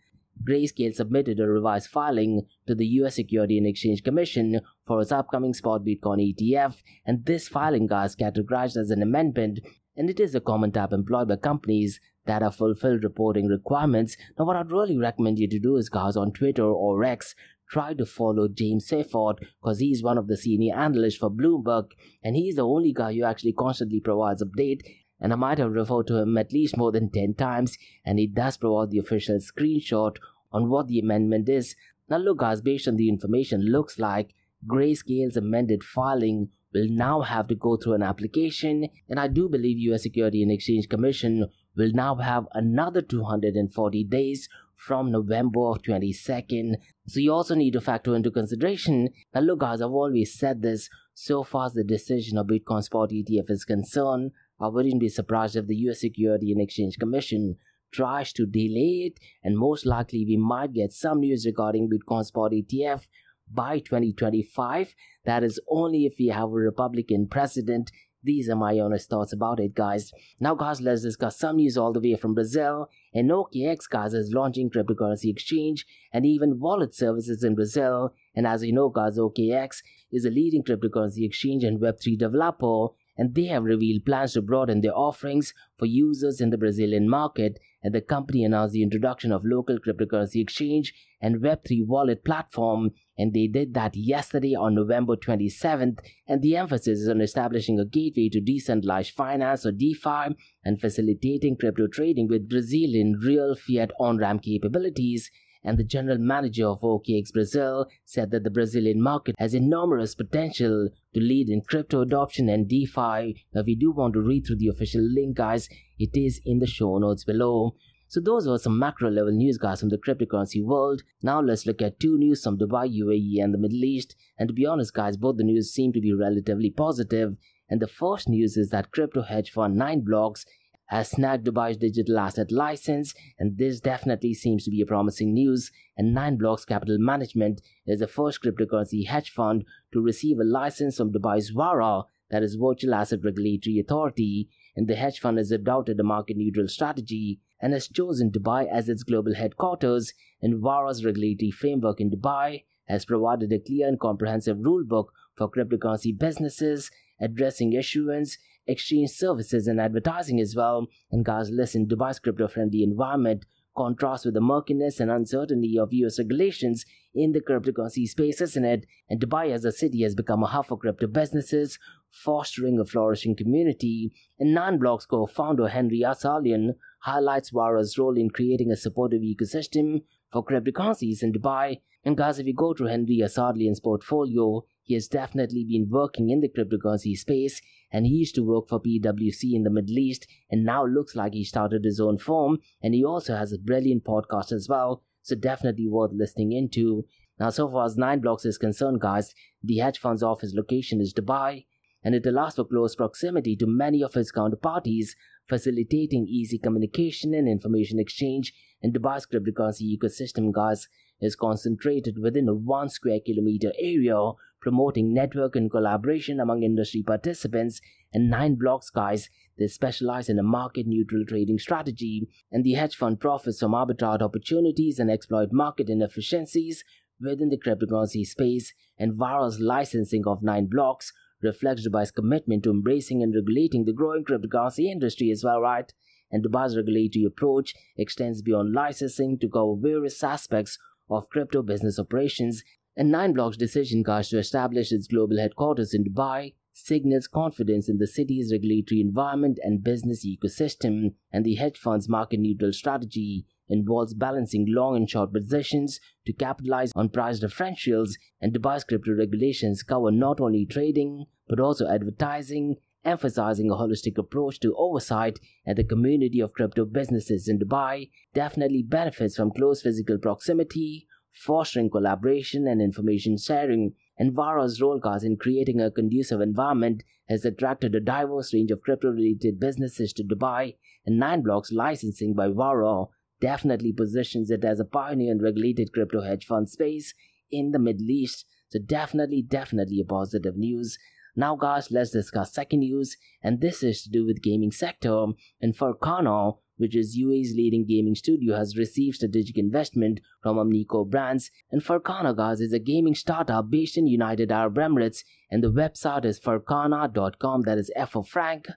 Grayscale 0.47 0.95
submitted 0.95 1.39
a 1.39 1.47
revised 1.47 1.89
filing 1.89 2.45
to 2.65 2.73
the 2.73 2.85
US 2.85 3.15
Security 3.15 3.57
and 3.57 3.67
Exchange 3.67 4.03
Commission 4.03 4.61
for 4.85 5.01
its 5.01 5.11
upcoming 5.11 5.53
Spot 5.53 5.81
Bitcoin 5.83 6.33
ETF. 6.33 6.75
And 7.05 7.25
this 7.25 7.47
filing, 7.47 7.87
guys, 7.87 8.15
categorized 8.15 8.77
as 8.77 8.89
an 8.89 9.01
amendment 9.01 9.59
and 9.99 10.09
it 10.09 10.17
is 10.17 10.33
a 10.33 10.39
common 10.39 10.71
type 10.71 10.93
employed 10.93 11.27
by 11.27 11.35
companies 11.35 11.99
that 12.25 12.41
have 12.41 12.55
fulfilled 12.55 13.03
reporting 13.03 13.47
requirements. 13.47 14.15
Now, 14.37 14.45
what 14.45 14.55
I'd 14.55 14.71
really 14.71 14.97
recommend 14.97 15.37
you 15.37 15.47
to 15.49 15.59
do 15.59 15.75
is, 15.75 15.89
guys, 15.89 16.15
on 16.15 16.31
Twitter 16.31 16.63
or 16.63 17.03
X, 17.03 17.35
try 17.69 17.93
to 17.93 18.05
follow 18.05 18.47
James 18.47 18.87
Seyffart 18.87 19.39
because 19.61 19.79
he's 19.79 20.01
one 20.01 20.17
of 20.17 20.27
the 20.27 20.37
senior 20.37 20.73
analysts 20.73 21.17
for 21.17 21.29
Bloomberg, 21.29 21.91
and 22.23 22.37
he's 22.37 22.55
the 22.55 22.65
only 22.65 22.93
guy 22.93 23.13
who 23.13 23.23
actually 23.23 23.51
constantly 23.51 23.99
provides 23.99 24.41
update. 24.41 24.83
And 25.19 25.33
I 25.33 25.35
might 25.35 25.57
have 25.57 25.73
referred 25.73 26.07
to 26.07 26.15
him 26.15 26.37
at 26.37 26.53
least 26.53 26.77
more 26.77 26.93
than 26.93 27.11
10 27.11 27.33
times, 27.33 27.77
and 28.05 28.19
he 28.19 28.27
does 28.27 28.55
provide 28.55 28.91
the 28.91 28.99
official 28.99 29.39
screenshot 29.39 30.15
on 30.53 30.69
what 30.69 30.87
the 30.87 30.99
amendment 30.99 31.49
is. 31.49 31.75
Now, 32.07 32.19
look, 32.19 32.37
guys, 32.37 32.61
based 32.61 32.87
on 32.87 32.95
the 32.95 33.09
information, 33.09 33.69
looks 33.69 33.99
like 33.99 34.33
Grayscale's 34.65 35.35
amended 35.35 35.83
filing 35.83 36.51
will 36.73 36.87
now 36.89 37.21
have 37.21 37.47
to 37.47 37.55
go 37.55 37.77
through 37.77 37.93
an 37.93 38.03
application 38.03 38.87
and 39.07 39.19
I 39.19 39.27
do 39.27 39.49
believe 39.49 39.77
US 39.91 40.03
Security 40.03 40.43
and 40.43 40.51
Exchange 40.51 40.87
Commission 40.89 41.47
will 41.75 41.91
now 41.93 42.15
have 42.15 42.47
another 42.53 43.01
240 43.01 44.03
days 44.05 44.49
from 44.75 45.11
November 45.11 45.71
of 45.71 45.81
22nd. 45.81 46.75
So 47.07 47.19
you 47.19 47.33
also 47.33 47.55
need 47.55 47.73
to 47.73 47.81
factor 47.81 48.15
into 48.15 48.31
consideration. 48.31 49.09
Now 49.33 49.41
look 49.41 49.59
guys, 49.59 49.81
I've 49.81 49.91
always 49.91 50.37
said 50.37 50.61
this, 50.61 50.89
so 51.13 51.43
far 51.43 51.65
as 51.65 51.73
the 51.73 51.83
decision 51.83 52.37
of 52.37 52.47
Bitcoin 52.47 52.83
Spot 52.83 53.09
ETF 53.09 53.49
is 53.49 53.65
concerned, 53.65 54.31
I 54.59 54.67
wouldn't 54.67 54.99
be 54.99 55.09
surprised 55.09 55.55
if 55.55 55.67
the 55.67 55.75
US 55.87 56.01
Security 56.01 56.51
and 56.51 56.61
Exchange 56.61 56.97
Commission 56.97 57.57
tries 57.91 58.31
to 58.33 58.45
delay 58.45 59.11
it 59.11 59.19
and 59.43 59.57
most 59.57 59.85
likely 59.85 60.23
we 60.25 60.37
might 60.37 60.73
get 60.73 60.93
some 60.93 61.21
news 61.21 61.45
regarding 61.45 61.89
Bitcoin 61.89 62.23
Spot 62.23 62.51
ETF 62.51 63.07
by 63.53 63.79
2025. 63.79 64.95
That 65.25 65.43
is 65.43 65.59
only 65.69 66.05
if 66.05 66.15
we 66.19 66.27
have 66.27 66.49
a 66.49 66.53
Republican 66.53 67.27
president 67.27 67.91
these 68.21 68.49
are 68.49 68.55
my 68.55 68.77
honest 68.79 69.09
thoughts 69.09 69.31
about 69.31 69.61
it, 69.61 69.73
guys. 69.73 70.11
Now, 70.41 70.53
guys, 70.53 70.81
let's 70.81 71.03
discuss 71.03 71.39
some 71.39 71.55
news 71.55 71.77
all 71.77 71.93
the 71.93 72.01
way 72.01 72.15
from 72.15 72.33
Brazil. 72.33 72.89
And 73.13 73.31
OKX, 73.31 73.89
guys, 73.89 74.13
is 74.13 74.33
launching 74.33 74.69
cryptocurrency 74.69 75.29
exchange 75.29 75.85
and 76.11 76.25
even 76.25 76.59
wallet 76.59 76.93
services 76.93 77.43
in 77.43 77.55
Brazil. 77.55 78.13
And 78.35 78.45
as 78.45 78.63
you 78.63 78.73
know, 78.73 78.89
guys, 78.89 79.17
OKX 79.17 79.81
is 80.11 80.25
a 80.25 80.29
leading 80.29 80.63
cryptocurrency 80.63 81.25
exchange 81.25 81.63
and 81.63 81.79
Web3 81.79 82.17
developer. 82.17 82.87
And 83.17 83.35
they 83.35 83.45
have 83.45 83.63
revealed 83.63 84.05
plans 84.05 84.33
to 84.33 84.41
broaden 84.41 84.81
their 84.81 84.95
offerings 84.95 85.53
for 85.77 85.85
users 85.85 86.41
in 86.41 86.49
the 86.49 86.57
Brazilian 86.57 87.09
market. 87.09 87.57
And 87.81 87.95
the 87.95 88.01
company 88.01 88.43
announced 88.43 88.73
the 88.73 88.83
introduction 88.83 89.31
of 89.31 89.45
local 89.45 89.77
cryptocurrency 89.79 90.41
exchange 90.41 90.93
and 91.21 91.41
Web3 91.41 91.85
wallet 91.85 92.25
platform 92.25 92.91
and 93.19 93.33
they 93.33 93.47
did 93.47 93.73
that 93.73 93.97
yesterday 93.97 94.55
on 94.55 94.73
November 94.73 95.17
27th. 95.17 95.99
And 96.25 96.41
the 96.41 96.55
emphasis 96.55 96.99
is 96.99 97.09
on 97.09 97.19
establishing 97.19 97.77
a 97.77 97.83
gateway 97.83 98.29
to 98.29 98.39
decentralized 98.39 99.11
finance 99.11 99.65
or 99.65 99.73
DeFi 99.73 100.37
and 100.63 100.79
facilitating 100.79 101.57
crypto 101.57 101.87
trading 101.87 102.29
with 102.29 102.47
Brazilian 102.49 103.19
real 103.21 103.55
fiat 103.55 103.91
on 103.99 104.19
ramp 104.19 104.43
capabilities. 104.43 105.29
And 105.65 105.77
the 105.77 105.83
general 105.83 106.17
manager 106.17 106.67
of 106.67 106.79
OKX 106.79 107.33
Brazil 107.33 107.87
said 108.05 108.31
that 108.31 108.45
the 108.45 108.49
Brazilian 108.49 109.01
market 109.01 109.35
has 109.37 109.53
enormous 109.53 110.15
potential 110.15 110.87
to 111.13 111.19
lead 111.19 111.49
in 111.49 111.59
crypto 111.59 111.99
adoption 111.99 112.47
and 112.47 112.69
DeFi. 112.69 113.35
If 113.51 113.67
you 113.67 113.77
do 113.77 113.91
want 113.91 114.13
to 114.13 114.21
read 114.21 114.47
through 114.47 114.59
the 114.59 114.69
official 114.69 115.01
link, 115.01 115.35
guys, 115.35 115.67
it 115.97 116.11
is 116.13 116.39
in 116.45 116.59
the 116.59 116.67
show 116.67 116.97
notes 116.97 117.25
below. 117.25 117.75
So 118.09 118.19
those 118.19 118.47
were 118.47 118.57
some 118.57 118.79
macro 118.79 119.11
level 119.11 119.31
news 119.31 119.59
guys 119.59 119.79
from 119.79 119.89
the 119.89 119.97
cryptocurrency 119.99 120.63
world. 120.63 121.03
Now 121.21 121.41
let's 121.41 121.67
look 121.67 121.79
at 121.79 121.99
two 121.99 122.17
news 122.17 122.43
from 122.43 122.57
Dubai, 122.57 122.89
UAE 122.99 123.43
and 123.43 123.53
the 123.53 123.59
Middle 123.59 123.83
East. 123.83 124.15
And 124.39 124.47
to 124.47 124.53
be 124.53 124.65
honest 124.65 124.95
guys, 124.95 125.15
both 125.15 125.37
the 125.37 125.43
news 125.43 125.71
seem 125.71 125.93
to 125.93 126.01
be 126.01 126.11
relatively 126.11 126.71
positive. 126.71 127.37
And 127.69 127.79
the 127.79 127.87
first 127.87 128.27
news 128.27 128.57
is 128.57 128.71
that 128.71 128.89
crypto 128.89 129.21
hedge 129.21 129.51
fund 129.51 129.75
9 129.75 130.01
Blocks 130.01 130.47
has 130.87 131.11
snagged 131.11 131.45
Dubai's 131.45 131.77
digital 131.77 132.17
asset 132.17 132.51
license, 132.51 133.13
and 133.37 133.59
this 133.59 133.79
definitely 133.79 134.33
seems 134.33 134.63
to 134.63 134.71
be 134.71 134.81
a 134.81 134.87
promising 134.87 135.31
news. 135.31 135.71
And 135.95 136.11
9 136.11 136.37
Blocks 136.37 136.65
Capital 136.65 136.97
Management 136.97 137.61
is 137.85 137.99
the 137.99 138.07
first 138.07 138.41
cryptocurrency 138.41 139.05
hedge 139.05 139.29
fund 139.29 139.65
to 139.93 140.01
receive 140.01 140.39
a 140.39 140.43
license 140.43 140.97
from 140.97 141.13
Dubai's 141.13 141.49
VARA, 141.49 142.05
that 142.31 142.41
is 142.41 142.55
Virtual 142.55 142.95
Asset 142.95 143.19
Regulatory 143.23 143.77
Authority, 143.77 144.49
and 144.75 144.87
the 144.87 144.95
hedge 144.95 145.19
fund 145.19 145.37
has 145.37 145.51
adopted 145.51 145.99
a 145.99 146.03
market 146.03 146.37
neutral 146.37 146.67
strategy 146.67 147.39
and 147.61 147.73
has 147.73 147.87
chosen 147.87 148.31
Dubai 148.31 148.67
as 148.71 148.89
its 148.89 149.03
global 149.03 149.35
headquarters, 149.35 150.13
and 150.41 150.61
VARA's 150.61 151.03
regulatory 151.03 151.51
framework 151.51 151.99
in 151.99 152.09
Dubai 152.09 152.63
has 152.85 153.05
provided 153.05 153.51
a 153.51 153.59
clear 153.59 153.87
and 153.87 153.99
comprehensive 153.99 154.57
rulebook 154.57 155.07
for 155.35 155.49
cryptocurrency 155.49 156.17
businesses, 156.17 156.89
addressing 157.21 157.73
issuance, 157.73 158.37
exchange 158.65 159.09
services, 159.09 159.67
and 159.67 159.79
advertising 159.79 160.39
as 160.39 160.55
well. 160.55 160.87
And 161.11 161.25
guys, 161.25 161.49
listen, 161.49 161.87
Dubai's 161.87 162.19
crypto 162.19 162.47
friendly 162.47 162.83
environment 162.83 163.45
contrasts 163.77 164.25
with 164.25 164.33
the 164.33 164.41
murkiness 164.41 164.99
and 164.99 165.09
uncertainty 165.11 165.77
of 165.77 165.93
US 165.93 166.19
regulations 166.19 166.85
in 167.13 167.31
the 167.31 167.41
cryptocurrency 167.41 168.07
space, 168.07 168.41
isn't 168.41 168.65
it? 168.65 168.85
And 169.09 169.19
Dubai 169.21 169.51
as 169.51 169.63
a 169.63 169.71
city 169.71 170.03
has 170.03 170.15
become 170.15 170.43
a 170.43 170.47
hub 170.47 170.67
for 170.67 170.77
crypto 170.77 171.07
businesses, 171.07 171.79
fostering 172.11 172.79
a 172.79 172.85
flourishing 172.85 173.35
community. 173.35 174.11
And 174.39 174.57
9Blocks 174.57 175.07
co-founder 175.07 175.69
Henry 175.69 176.01
Assouline 176.01 176.75
highlights 176.99 177.51
VARA's 177.51 177.97
role 177.97 178.17
in 178.17 178.29
creating 178.29 178.71
a 178.71 178.75
supportive 178.75 179.21
ecosystem 179.21 180.03
for 180.31 180.45
cryptocurrencies 180.45 181.23
in 181.23 181.33
Dubai. 181.33 181.81
And 182.03 182.15
guys, 182.17 182.39
if 182.39 182.47
you 182.47 182.53
go 182.53 182.73
to 182.73 182.85
Henry 182.85 183.19
Assouline's 183.21 183.79
portfolio, 183.79 184.63
he 184.83 184.93
has 184.93 185.07
definitely 185.07 185.65
been 185.65 185.89
working 185.89 186.29
in 186.29 186.41
the 186.41 186.49
cryptocurrency 186.49 187.15
space 187.17 187.61
and 187.91 188.05
he 188.05 188.13
used 188.13 188.35
to 188.35 188.43
work 188.43 188.69
for 188.69 188.79
PwC 188.79 189.53
in 189.53 189.63
the 189.63 189.69
Middle 189.69 189.97
East 189.97 190.27
and 190.49 190.63
now 190.63 190.85
looks 190.85 191.15
like 191.15 191.33
he 191.33 191.43
started 191.43 191.83
his 191.83 191.99
own 191.99 192.17
firm 192.17 192.59
and 192.81 192.93
he 192.93 193.03
also 193.03 193.35
has 193.35 193.51
a 193.51 193.57
brilliant 193.57 194.03
podcast 194.03 194.51
as 194.51 194.67
well, 194.69 195.03
so 195.21 195.35
definitely 195.35 195.87
worth 195.87 196.11
listening 196.13 196.51
into. 196.51 197.05
Now, 197.39 197.49
so 197.49 197.69
far 197.69 197.85
as 197.85 197.97
9 197.97 198.19
Blocks 198.19 198.45
is 198.45 198.57
concerned, 198.57 199.01
guys, 199.01 199.33
the 199.63 199.77
hedge 199.77 199.99
fund's 199.99 200.23
office 200.23 200.53
location 200.53 201.01
is 201.01 201.13
Dubai 201.13 201.65
and 202.03 202.15
it 202.15 202.25
allows 202.25 202.55
for 202.55 202.65
close 202.65 202.95
proximity 202.95 203.55
to 203.57 203.67
many 203.67 204.01
of 204.03 204.15
its 204.15 204.31
counterparties, 204.31 205.09
facilitating 205.49 206.27
easy 206.29 206.59
communication 206.59 207.33
and 207.33 207.49
information 207.49 207.99
exchange. 207.99 208.53
And 208.81 208.93
Dubai's 208.93 209.25
cryptocurrency 209.25 209.97
ecosystem, 209.97 210.53
guys, 210.53 210.87
is 211.19 211.35
concentrated 211.35 212.17
within 212.17 212.47
a 212.47 212.53
one 212.53 212.87
square 212.87 213.19
kilometer 213.25 213.73
area, 213.77 214.31
promoting 214.61 215.13
network 215.13 215.55
and 215.55 215.69
collaboration 215.69 216.39
among 216.39 216.63
industry 216.63 217.03
participants. 217.05 217.81
And 218.13 218.29
nine 218.29 218.55
blocks, 218.55 218.89
guys, 218.89 219.29
they 219.57 219.67
specialize 219.67 220.29
in 220.29 220.39
a 220.39 220.43
market 220.43 220.87
neutral 220.87 221.25
trading 221.27 221.59
strategy, 221.59 222.29
and 222.51 222.63
the 222.63 222.73
hedge 222.73 222.95
fund 222.95 223.19
profits 223.19 223.59
from 223.59 223.73
arbitrage 223.73 224.21
opportunities 224.21 224.99
and 224.99 225.11
exploit 225.11 225.49
market 225.51 225.89
inefficiencies 225.89 226.83
within 227.19 227.49
the 227.49 227.57
cryptocurrency 227.57 228.25
space. 228.25 228.73
And 228.97 229.13
VARA's 229.13 229.59
licensing 229.59 230.23
of 230.25 230.41
nine 230.41 230.67
blocks 230.67 231.11
reflects 231.41 231.87
Dubai's 231.87 232.11
commitment 232.11 232.63
to 232.63 232.71
embracing 232.71 233.23
and 233.23 233.33
regulating 233.33 233.85
the 233.85 233.93
growing 233.93 234.23
cryptocurrency 234.23 234.85
industry 234.85 235.31
as 235.31 235.43
well, 235.43 235.61
right? 235.61 235.91
And 236.31 236.43
Dubai's 236.43 236.75
regulatory 236.75 237.25
approach 237.25 237.73
extends 237.97 238.41
beyond 238.41 238.73
licensing 238.73 239.39
to 239.39 239.49
cover 239.49 239.75
various 239.77 240.23
aspects 240.23 240.77
of 241.09 241.29
crypto 241.29 241.61
business 241.61 241.97
operations. 241.97 242.63
And 242.95 243.13
9Block's 243.13 243.57
decision, 243.57 244.03
guys, 244.03 244.29
to 244.29 244.37
establish 244.37 244.91
its 244.91 245.07
global 245.07 245.37
headquarters 245.37 245.93
in 245.93 246.03
Dubai 246.03 246.53
signals 246.71 247.27
confidence 247.27 247.89
in 247.89 247.97
the 247.97 248.07
city's 248.07 248.51
regulatory 248.51 249.01
environment 249.01 249.59
and 249.63 249.83
business 249.83 250.25
ecosystem, 250.25 251.13
and 251.31 251.45
the 251.45 251.55
hedge 251.55 251.77
fund's 251.77 252.07
market 252.07 252.39
neutral 252.39 252.73
strategy 252.73 253.45
involves 253.69 254.13
balancing 254.13 254.65
long 254.67 254.95
and 254.95 255.09
short 255.09 255.31
positions 255.31 255.99
to 256.25 256.33
capitalize 256.33 256.91
on 256.95 257.09
price 257.09 257.39
differentials, 257.39 258.11
and 258.41 258.53
Dubai's 258.53 258.83
crypto 258.83 259.13
regulations 259.13 259.83
cover 259.83 260.11
not 260.11 260.41
only 260.41 260.65
trading 260.65 261.25
but 261.47 261.59
also 261.59 261.87
advertising, 261.87 262.75
emphasizing 263.05 263.71
a 263.71 263.75
holistic 263.75 264.17
approach 264.17 264.59
to 264.59 264.75
oversight, 264.77 265.39
and 265.65 265.77
the 265.77 265.83
community 265.83 266.39
of 266.39 266.53
crypto 266.53 266.85
businesses 266.85 267.47
in 267.47 267.57
Dubai 267.57 268.09
definitely 268.33 268.83
benefits 268.83 269.37
from 269.37 269.51
close 269.51 269.81
physical 269.81 270.17
proximity, 270.17 271.07
fostering 271.33 271.89
collaboration 271.89 272.67
and 272.67 272.81
information 272.81 273.37
sharing. 273.37 273.93
And 274.17 274.33
VARA's 274.33 274.81
role, 274.81 274.99
guys, 274.99 275.23
in 275.23 275.37
creating 275.37 275.79
a 275.79 275.89
conducive 275.89 276.41
environment 276.41 277.03
has 277.29 277.45
attracted 277.45 277.95
a 277.95 278.01
diverse 278.01 278.53
range 278.53 278.69
of 278.69 278.81
crypto 278.81 279.09
related 279.09 279.59
businesses 279.59 280.11
to 280.13 280.23
Dubai, 280.23 280.75
and 281.05 281.17
9 281.17 281.41
Blocks 281.41 281.71
licensing 281.71 282.33
by 282.33 282.49
VARA 282.49 283.05
definitely 283.39 283.93
positions 283.93 284.51
it 284.51 284.63
as 284.63 284.79
a 284.79 284.85
pioneer 284.85 285.31
in 285.31 285.41
regulated 285.41 285.91
crypto 285.93 286.21
hedge 286.21 286.45
fund 286.45 286.69
space 286.69 287.13
in 287.51 287.71
the 287.71 287.79
Middle 287.79 288.09
East. 288.09 288.45
So 288.69 288.79
definitely, 288.79 289.41
definitely 289.41 289.99
a 290.01 290.05
positive 290.05 290.57
news. 290.57 290.97
Now 291.35 291.55
guys, 291.55 291.91
let's 291.91 292.11
discuss 292.11 292.53
second 292.53 292.79
news 292.79 293.15
and 293.41 293.61
this 293.61 293.83
is 293.83 294.03
to 294.03 294.09
do 294.09 294.25
with 294.25 294.41
gaming 294.41 294.71
sector 294.71 295.27
and 295.61 295.75
Farcana, 295.75 296.57
which 296.77 296.95
is 296.95 297.17
UAE's 297.17 297.53
leading 297.55 297.85
gaming 297.85 298.15
studio, 298.15 298.55
has 298.55 298.77
received 298.77 299.17
strategic 299.17 299.57
investment 299.57 300.21
from 300.41 300.57
Animoca 300.57 301.09
Brands. 301.09 301.51
And 301.71 301.83
Farcana, 301.83 302.35
guys, 302.35 302.61
is 302.61 302.73
a 302.73 302.79
gaming 302.79 303.15
startup 303.15 303.69
based 303.69 303.97
in 303.97 304.07
United 304.07 304.51
Arab 304.51 304.75
Emirates, 304.75 305.23
and 305.51 305.61
the 305.61 305.71
website 305.71 306.23
is 306.23 306.39
farcana.com. 306.39 307.61
That 307.63 307.77
is 307.77 307.91
F 307.95 308.11
for 308.11 308.23
Frank, 308.23 308.67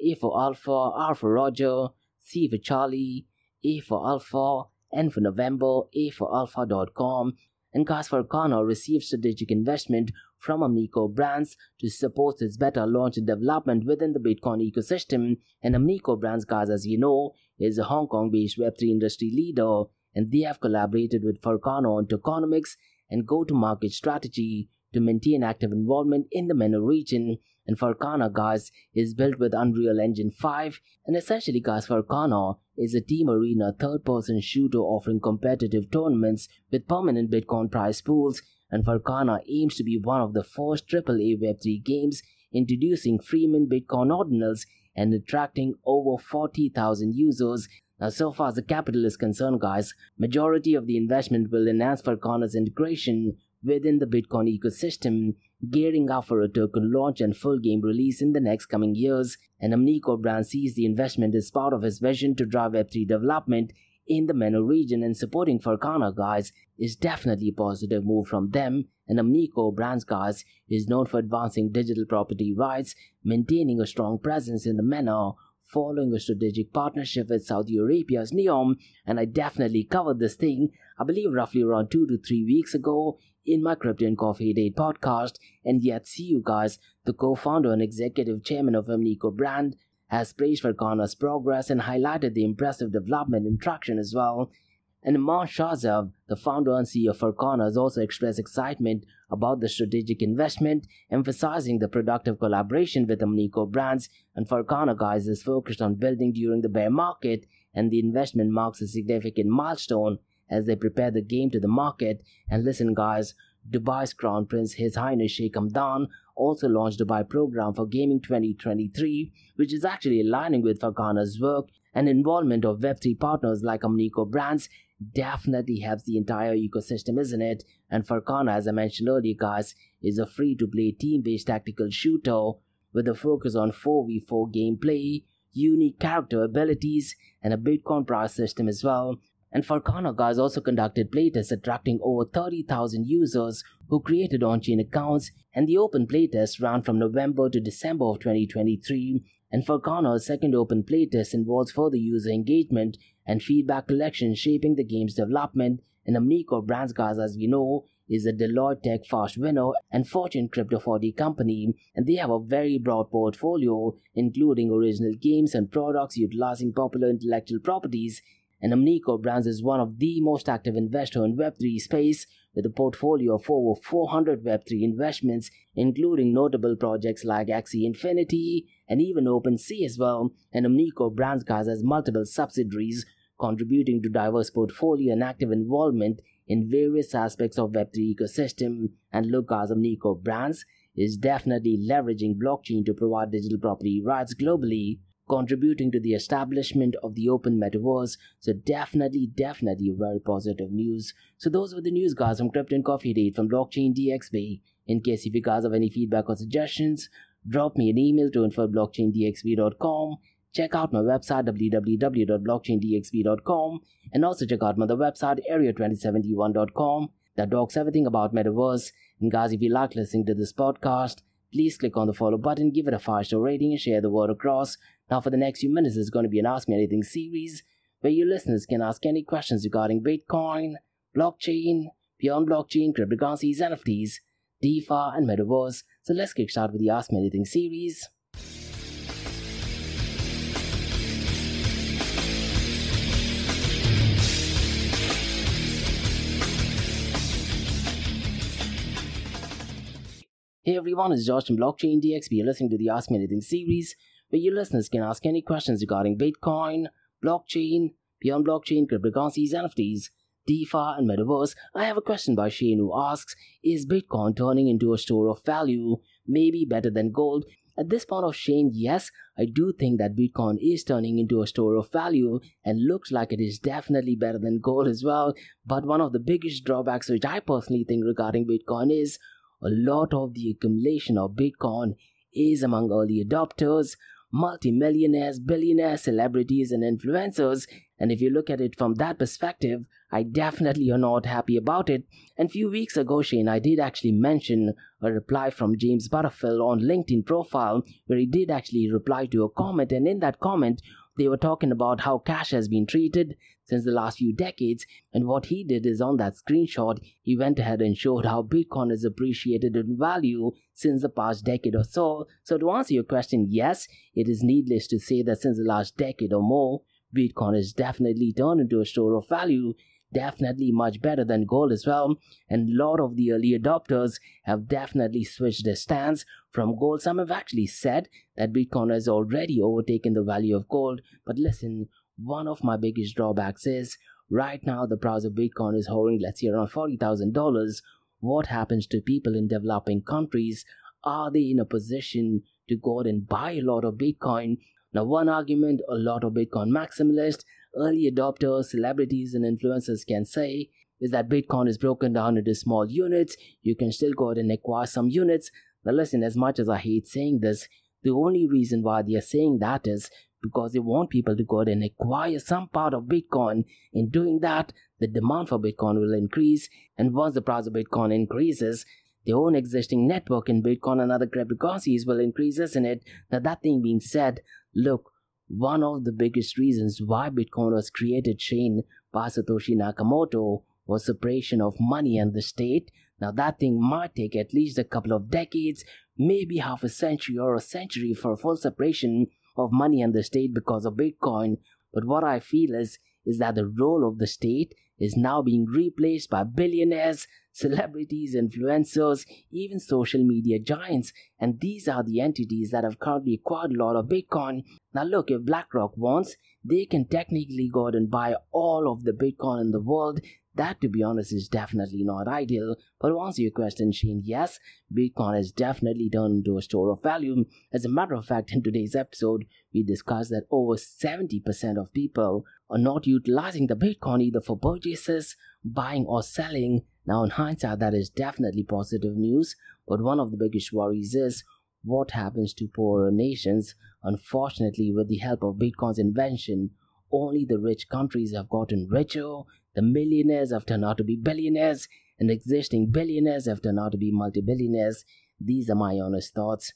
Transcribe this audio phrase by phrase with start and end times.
[0.00, 1.88] A for Alpha, R for Roger,
[2.20, 3.26] C for Charlie,
[3.64, 7.34] a for Alpha, N for November, A for Alpha.com,
[7.72, 13.16] and Gas for Connor received strategic investment from Animoca Brands to support its better launch
[13.16, 15.38] and development within the Bitcoin ecosystem.
[15.62, 19.84] And Animoca Brands, guys, as you know, is a Hong Kong based Web3 industry leader,
[20.14, 22.76] and they have collaborated with Farcana on tokenomics
[23.08, 27.38] and go to market strategy to maintain active involvement in the MENA region.
[27.66, 30.80] And Farcana, guys, is built with Unreal Engine 5.
[31.06, 36.88] And essentially, guys, Farcana is a team arena third person shooter offering competitive tournaments with
[36.88, 38.42] permanent Bitcoin prize pools.
[38.70, 42.22] And Farcana aims to be one of the first AAA Web3 games
[42.52, 44.66] introducing Freeman Bitcoin ordinals
[44.96, 47.68] and attracting over 40,000 users
[48.02, 52.02] now, so far as the capital is concerned, guys, majority of the investment will enhance
[52.02, 55.34] Farcana's integration within the Bitcoin ecosystem,
[55.70, 59.38] gearing up for a token launch and full game release in the next coming years.
[59.60, 63.72] And Animoca Brand sees the investment as part of his vision to drive Web3 development
[64.06, 68.86] in the MENA region and supporting Farcana guys is definitely a positive move from them.
[69.06, 74.66] And Animoca Brands guys is known for advancing digital property rights, maintaining a strong presence
[74.66, 75.32] in the MENA
[75.72, 81.04] following a strategic partnership with Saudi Arabia's NEOM, and I definitely covered this thing, I
[81.04, 84.76] believe roughly around two to three weeks ago in my Crypto and Coffee at 8
[84.76, 85.38] podcast.
[85.64, 89.76] And Yat Siu guys, the co founder and executive chairman of Animoca Brand,
[90.08, 94.50] has praised Farcana's progress and highlighted the impressive development and traction as well.
[95.02, 99.68] And Iman Shahzav, the founder and CEO of Farcana, has also expressed excitement about the
[99.68, 104.08] strategic investment, emphasizing the productive collaboration with Animoca brands.
[104.36, 108.80] And Farcana guys is focused on building during the bear market, and the investment marks
[108.80, 110.18] a significant milestone
[110.52, 112.22] as they prepare the game to the market.
[112.48, 113.34] And listen, guys,
[113.68, 119.72] Dubai's Crown Prince His Highness Sheikh Hamdan also launched Dubai program for Gaming 2023, which
[119.72, 124.68] is actually aligning with Farcana's work and involvement of Web3 partners like Animoca Brands
[125.14, 127.64] definitely helps the entire ecosystem, isn't it?
[127.90, 131.90] And Farcana, as I mentioned earlier, guys, is a free to play team based tactical
[131.90, 132.52] shooter
[132.92, 138.84] with a focus on 4v4 gameplay, unique character abilities, and a Bitcoin price system as
[138.84, 139.18] well.
[139.52, 145.68] And Farcana guys also conducted playtests attracting over 30,000 users who created on-chain accounts and
[145.68, 149.22] the open playtest ran from November to December of 2023
[149.52, 152.96] and Farcana's second open playtest involves further user engagement
[153.26, 155.80] and feedback collection shaping the game's development.
[156.06, 160.48] And Animoca Brands, guys, as we know, is a Deloitte Tech Fast winner and Fortune
[160.48, 166.16] Crypto 40 company, and they have a very broad portfolio, including original games and products
[166.16, 168.22] utilizing popular intellectual properties.
[168.62, 172.70] And Animoca Brands is one of the most active investor in Web3 space, with a
[172.70, 179.84] portfolio of over 400 Web3 investments, including notable projects like Axie Infinity and even OpenSea
[179.84, 180.30] as well.
[180.52, 183.04] And Animoca Brands has multiple subsidiaries
[183.40, 188.90] contributing to diverse portfolio and active involvement in various aspects of Web3 ecosystem.
[189.12, 195.00] And look guys, Animoca Brands is definitely leveraging blockchain to provide digital property rights globally
[195.28, 198.16] contributing to the establishment of the open metaverse.
[198.40, 201.14] So definitely, definitely very positive news.
[201.38, 204.60] So those were the news guys from Crypto and Coffee at 8 from Blockchain DXB.
[204.86, 207.08] In case if you guys have any feedback or suggestions,
[207.48, 210.16] drop me an email to info@blockchaindxb.com.
[210.52, 213.80] Check out my website www.blockchaindxb.com
[214.12, 218.92] and also check out my other website area2071.com that talks everything about metaverse.
[219.20, 222.70] And guys, if you like listening to this podcast, please click on the follow button,
[222.70, 224.76] give it a 5 star rating, and share the word across.
[225.12, 227.62] Now, for the next few minutes, it's going to be an Ask Me Anything series
[228.00, 230.76] where your listeners can ask any questions regarding Bitcoin,
[231.14, 231.88] blockchain,
[232.18, 234.12] beyond blockchain, cryptocurrencies, NFTs,
[234.62, 235.82] DeFi, and Metaverse.
[236.00, 238.08] So let's kick start with the Ask Me Anything series.
[250.64, 252.28] Hey everyone, it's Josh from Blockchain DXB.
[252.30, 253.94] You're listening to the Ask Me Anything series,
[254.32, 256.86] where your listeners can ask any questions regarding Bitcoin,
[257.22, 260.04] blockchain, beyond blockchain, cryptocurrencies, NFTs,
[260.46, 261.54] DeFi, and Metaverse.
[261.74, 265.44] I have a question by Shane who asks Is Bitcoin turning into a store of
[265.44, 267.44] value, maybe better than gold?
[267.78, 271.46] At this point of Shane, yes, I do think that Bitcoin is turning into a
[271.46, 275.34] store of value and looks like it is definitely better than gold as well.
[275.66, 279.18] But one of the biggest drawbacks, which I personally think regarding Bitcoin, is
[279.62, 281.96] a lot of the accumulation of Bitcoin
[282.34, 283.96] is among early adopters,
[284.32, 287.68] multimillionaires, billionaires, celebrities, and influencers.
[287.98, 291.88] And if you look at it from that perspective, I definitely am not happy about
[291.88, 292.04] it.
[292.36, 296.80] And few weeks ago, Shane, I did actually mention a reply from James Butterfield on
[296.80, 300.82] LinkedIn profile, where he did actually reply to a comment, and in that comment,
[301.16, 305.26] they were talking about how cash has been treated since the last few decades, and
[305.26, 309.04] what he did is on that screenshot, he went ahead and showed how Bitcoin has
[309.04, 312.26] appreciated in value since the past decade or so.
[312.42, 315.96] So, to answer your question, yes, it is needless to say that since the last
[315.96, 316.82] decade or more,
[317.16, 319.74] Bitcoin has definitely turned into a store of value.
[320.12, 322.16] definitely much better than gold as well.
[322.48, 327.02] And a lot of the early adopters have definitely switched their stance from gold.
[327.02, 331.00] Some have actually said that Bitcoin has already overtaken the value of gold.
[331.26, 333.96] But listen, one of my biggest drawbacks is
[334.30, 337.82] right now the price of Bitcoin is hovering, let's say, around $40,000.
[338.20, 340.64] What happens to people in developing countries?
[341.04, 344.58] Are they in a position to go out and buy a lot of Bitcoin?
[344.94, 347.44] Now, one argument a lot of Bitcoin maximalists
[347.76, 350.68] early adopters, celebrities, and influencers can say
[351.00, 353.36] is that Bitcoin is broken down into small units.
[353.62, 355.50] You can still go ahead and acquire some units.
[355.84, 357.68] Now, listen, as much as I hate saying this,
[358.02, 360.10] the only reason why they are saying that is
[360.42, 363.64] because they want people to go ahead and acquire some part of Bitcoin.
[363.92, 366.68] In doing that, the demand for Bitcoin will increase.
[366.98, 368.84] And once the price of Bitcoin increases,
[369.24, 373.04] their own existing network in Bitcoin and other cryptocurrencies will increase, isn't it?
[373.30, 374.40] Now, that thing being said,
[374.74, 375.12] look,
[375.48, 381.60] one of the biggest reasons why Bitcoin was created, Shane, by Satoshi Nakamoto, was separation
[381.60, 382.90] of money and the state.
[383.22, 385.84] Now, that thing might take at least a couple of decades,
[386.18, 390.52] maybe half a century or a century for full separation of money and the state
[390.52, 391.58] because of Bitcoin.
[391.94, 395.66] But what I feel is, is that the role of the state is now being
[395.66, 401.12] replaced by billionaires, celebrities, influencers, even social media giants.
[401.38, 404.64] And these are the entities that have currently acquired a lot of Bitcoin.
[404.92, 409.12] Now, look, if BlackRock wants, they can technically go out and buy all of the
[409.12, 410.20] Bitcoin in the world.
[410.54, 412.76] That, to be honest, is definitely not ideal.
[413.00, 414.58] But to answer your question, Shane, yes,
[414.94, 417.46] Bitcoin has definitely turned into a store of value.
[417.72, 422.44] As a matter of fact, in today's episode, we discussed that over 70% of people
[422.68, 426.82] are not utilizing the Bitcoin either for purchases, buying, or selling.
[427.06, 429.56] Now, in hindsight, that is definitely positive news.
[429.88, 431.44] But one of the biggest worries is
[431.82, 433.74] what happens to poorer nations.
[434.02, 436.70] Unfortunately, with the help of Bitcoin's invention,
[437.10, 439.40] only the rich countries have gotten richer,
[439.74, 443.98] the millionaires have turned out to be billionaires, and existing billionaires have turned out to
[443.98, 445.06] be multi-billionaires.
[445.40, 446.74] These are my honest thoughts.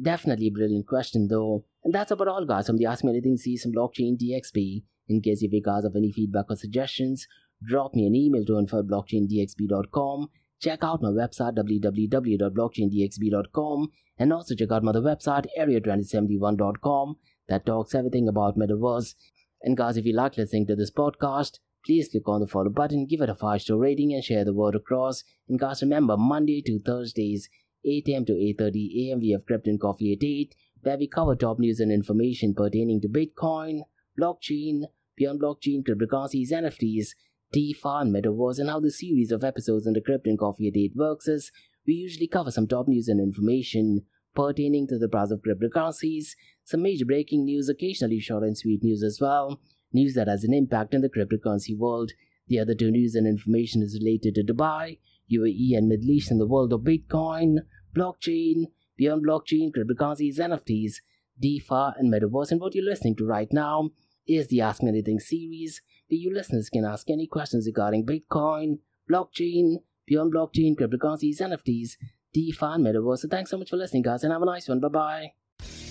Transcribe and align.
Definitely 0.00 0.48
a 0.48 0.50
brilliant 0.50 0.86
question 0.86 1.28
though. 1.28 1.64
And 1.82 1.94
that's 1.94 2.10
about 2.10 2.28
all 2.28 2.44
guys 2.44 2.66
from 2.66 2.76
the 2.76 2.84
Ask 2.86 3.04
Me 3.04 3.10
Anything 3.10 3.36
Season 3.36 3.72
Blockchain 3.72 4.18
DXB. 4.20 4.82
In 5.08 5.22
case 5.22 5.42
if 5.42 5.52
you 5.52 5.62
guys 5.62 5.84
have 5.84 5.94
any 5.96 6.10
feedback 6.12 6.46
or 6.50 6.56
suggestions, 6.56 7.26
drop 7.64 7.94
me 7.94 8.06
an 8.06 8.14
email 8.14 8.44
to 8.44 8.58
info 8.58 8.80
at 8.80 8.86
blockchaindxb.com. 8.86 10.28
Check 10.60 10.80
out 10.82 11.00
my 11.02 11.08
website 11.08 11.56
www.blockchaindxb.com 11.56 13.88
and 14.18 14.32
also 14.32 14.54
check 14.54 14.72
out 14.72 14.82
my 14.82 14.90
other 14.90 15.00
website 15.00 15.46
area2071.com 15.58 17.16
that 17.48 17.66
talks 17.66 17.94
everything 17.94 18.28
about 18.28 18.58
metaverse. 18.58 19.14
And 19.62 19.74
guys, 19.76 19.96
if 19.96 20.04
you 20.04 20.14
like 20.14 20.36
listening 20.36 20.66
to 20.66 20.76
this 20.76 20.90
podcast, 20.90 21.60
please 21.86 22.08
click 22.08 22.28
on 22.28 22.40
the 22.40 22.46
follow 22.46 22.68
button, 22.68 23.06
give 23.06 23.20
it 23.20 23.30
a 23.30 23.34
5 23.34 23.62
star 23.62 23.78
rating, 23.78 24.12
and 24.12 24.24
share 24.24 24.44
the 24.44 24.52
word 24.52 24.74
across. 24.74 25.22
And 25.48 25.58
guys, 25.58 25.82
remember 25.82 26.16
Monday 26.16 26.60
to 26.62 26.80
Thursdays, 26.80 27.48
8 27.84 28.08
am 28.08 28.24
to 28.24 28.32
8:30 28.32 29.12
am, 29.12 29.20
we 29.20 29.30
have 29.30 29.46
Crypto 29.46 29.70
and 29.70 29.80
Coffee 29.80 30.12
at 30.12 30.24
8, 30.24 30.54
where 30.82 30.98
we 30.98 31.06
cover 31.06 31.36
top 31.36 31.60
news 31.60 31.78
and 31.78 31.92
information 31.92 32.54
pertaining 32.54 33.00
to 33.02 33.08
Bitcoin, 33.08 33.82
blockchain, 34.20 34.82
beyond 35.16 35.40
blockchain, 35.40 35.84
cryptocurrencies, 35.86 36.50
NFTs, 36.50 37.10
DeFi, 37.52 37.80
and 37.84 38.14
metaverse, 38.14 38.58
and 38.58 38.68
how 38.68 38.80
the 38.80 38.90
series 38.90 39.30
of 39.30 39.44
episodes 39.44 39.86
in 39.86 39.92
the 39.92 40.00
Crypto 40.00 40.30
and 40.30 40.38
Coffee 40.38 40.68
at 40.68 40.76
8 40.76 40.96
works 40.96 41.28
is 41.28 41.52
we 41.86 41.94
usually 41.94 42.26
cover 42.26 42.50
some 42.50 42.66
top 42.66 42.88
news 42.88 43.06
and 43.06 43.20
information 43.20 44.02
pertaining 44.34 44.86
to 44.88 44.98
the 44.98 45.08
price 45.08 45.30
of 45.30 45.40
cryptocurrencies, 45.40 46.30
some 46.64 46.82
major 46.82 47.06
breaking 47.06 47.44
news, 47.44 47.68
occasionally 47.68 48.18
short 48.18 48.42
and 48.42 48.58
sweet 48.58 48.82
news 48.82 49.02
as 49.02 49.18
well, 49.20 49.60
news 49.96 50.14
that 50.14 50.28
has 50.28 50.44
an 50.44 50.54
impact 50.54 50.94
in 50.94 51.00
the 51.00 51.08
cryptocurrency 51.08 51.76
world. 51.76 52.12
The 52.48 52.60
other 52.60 52.74
two 52.74 52.90
news 52.90 53.14
and 53.14 53.26
information 53.26 53.82
is 53.82 53.98
related 54.00 54.36
to 54.36 54.44
Dubai, 54.44 54.98
UAE, 55.32 55.76
and 55.76 55.88
Middle 55.88 56.10
East 56.10 56.30
in 56.30 56.38
the 56.38 56.46
world 56.46 56.72
of 56.72 56.82
Bitcoin, 56.82 57.56
blockchain, 57.96 58.66
beyond 58.96 59.26
blockchain, 59.26 59.72
cryptocurrencies, 59.76 60.38
NFTs, 60.38 60.94
DeFi, 61.40 61.98
and 61.98 62.12
metaverse. 62.12 62.52
And 62.52 62.60
what 62.60 62.74
you're 62.74 62.84
listening 62.84 63.16
to 63.16 63.26
right 63.26 63.52
now 63.52 63.90
is 64.26 64.48
the 64.48 64.60
Ask 64.60 64.82
Me 64.82 64.88
Anything 64.88 65.18
series, 65.18 65.82
where 66.08 66.18
you 66.18 66.32
listeners 66.32 66.70
can 66.70 66.84
ask 66.84 67.10
any 67.10 67.26
questions 67.26 67.66
regarding 67.66 68.06
Bitcoin, 68.06 68.78
blockchain, 69.10 69.76
beyond 70.06 70.32
blockchain, 70.32 70.76
cryptocurrencies, 70.76 71.40
NFTs, 71.40 71.96
DeFi, 72.32 72.66
and 72.66 72.86
metaverse. 72.86 73.18
So 73.18 73.28
thanks 73.28 73.50
so 73.50 73.58
much 73.58 73.70
for 73.70 73.76
listening, 73.76 74.02
guys, 74.02 74.22
and 74.22 74.32
have 74.32 74.42
a 74.42 74.46
nice 74.46 74.68
one. 74.68 74.80
Bye 74.80 74.88
bye. 74.88 75.85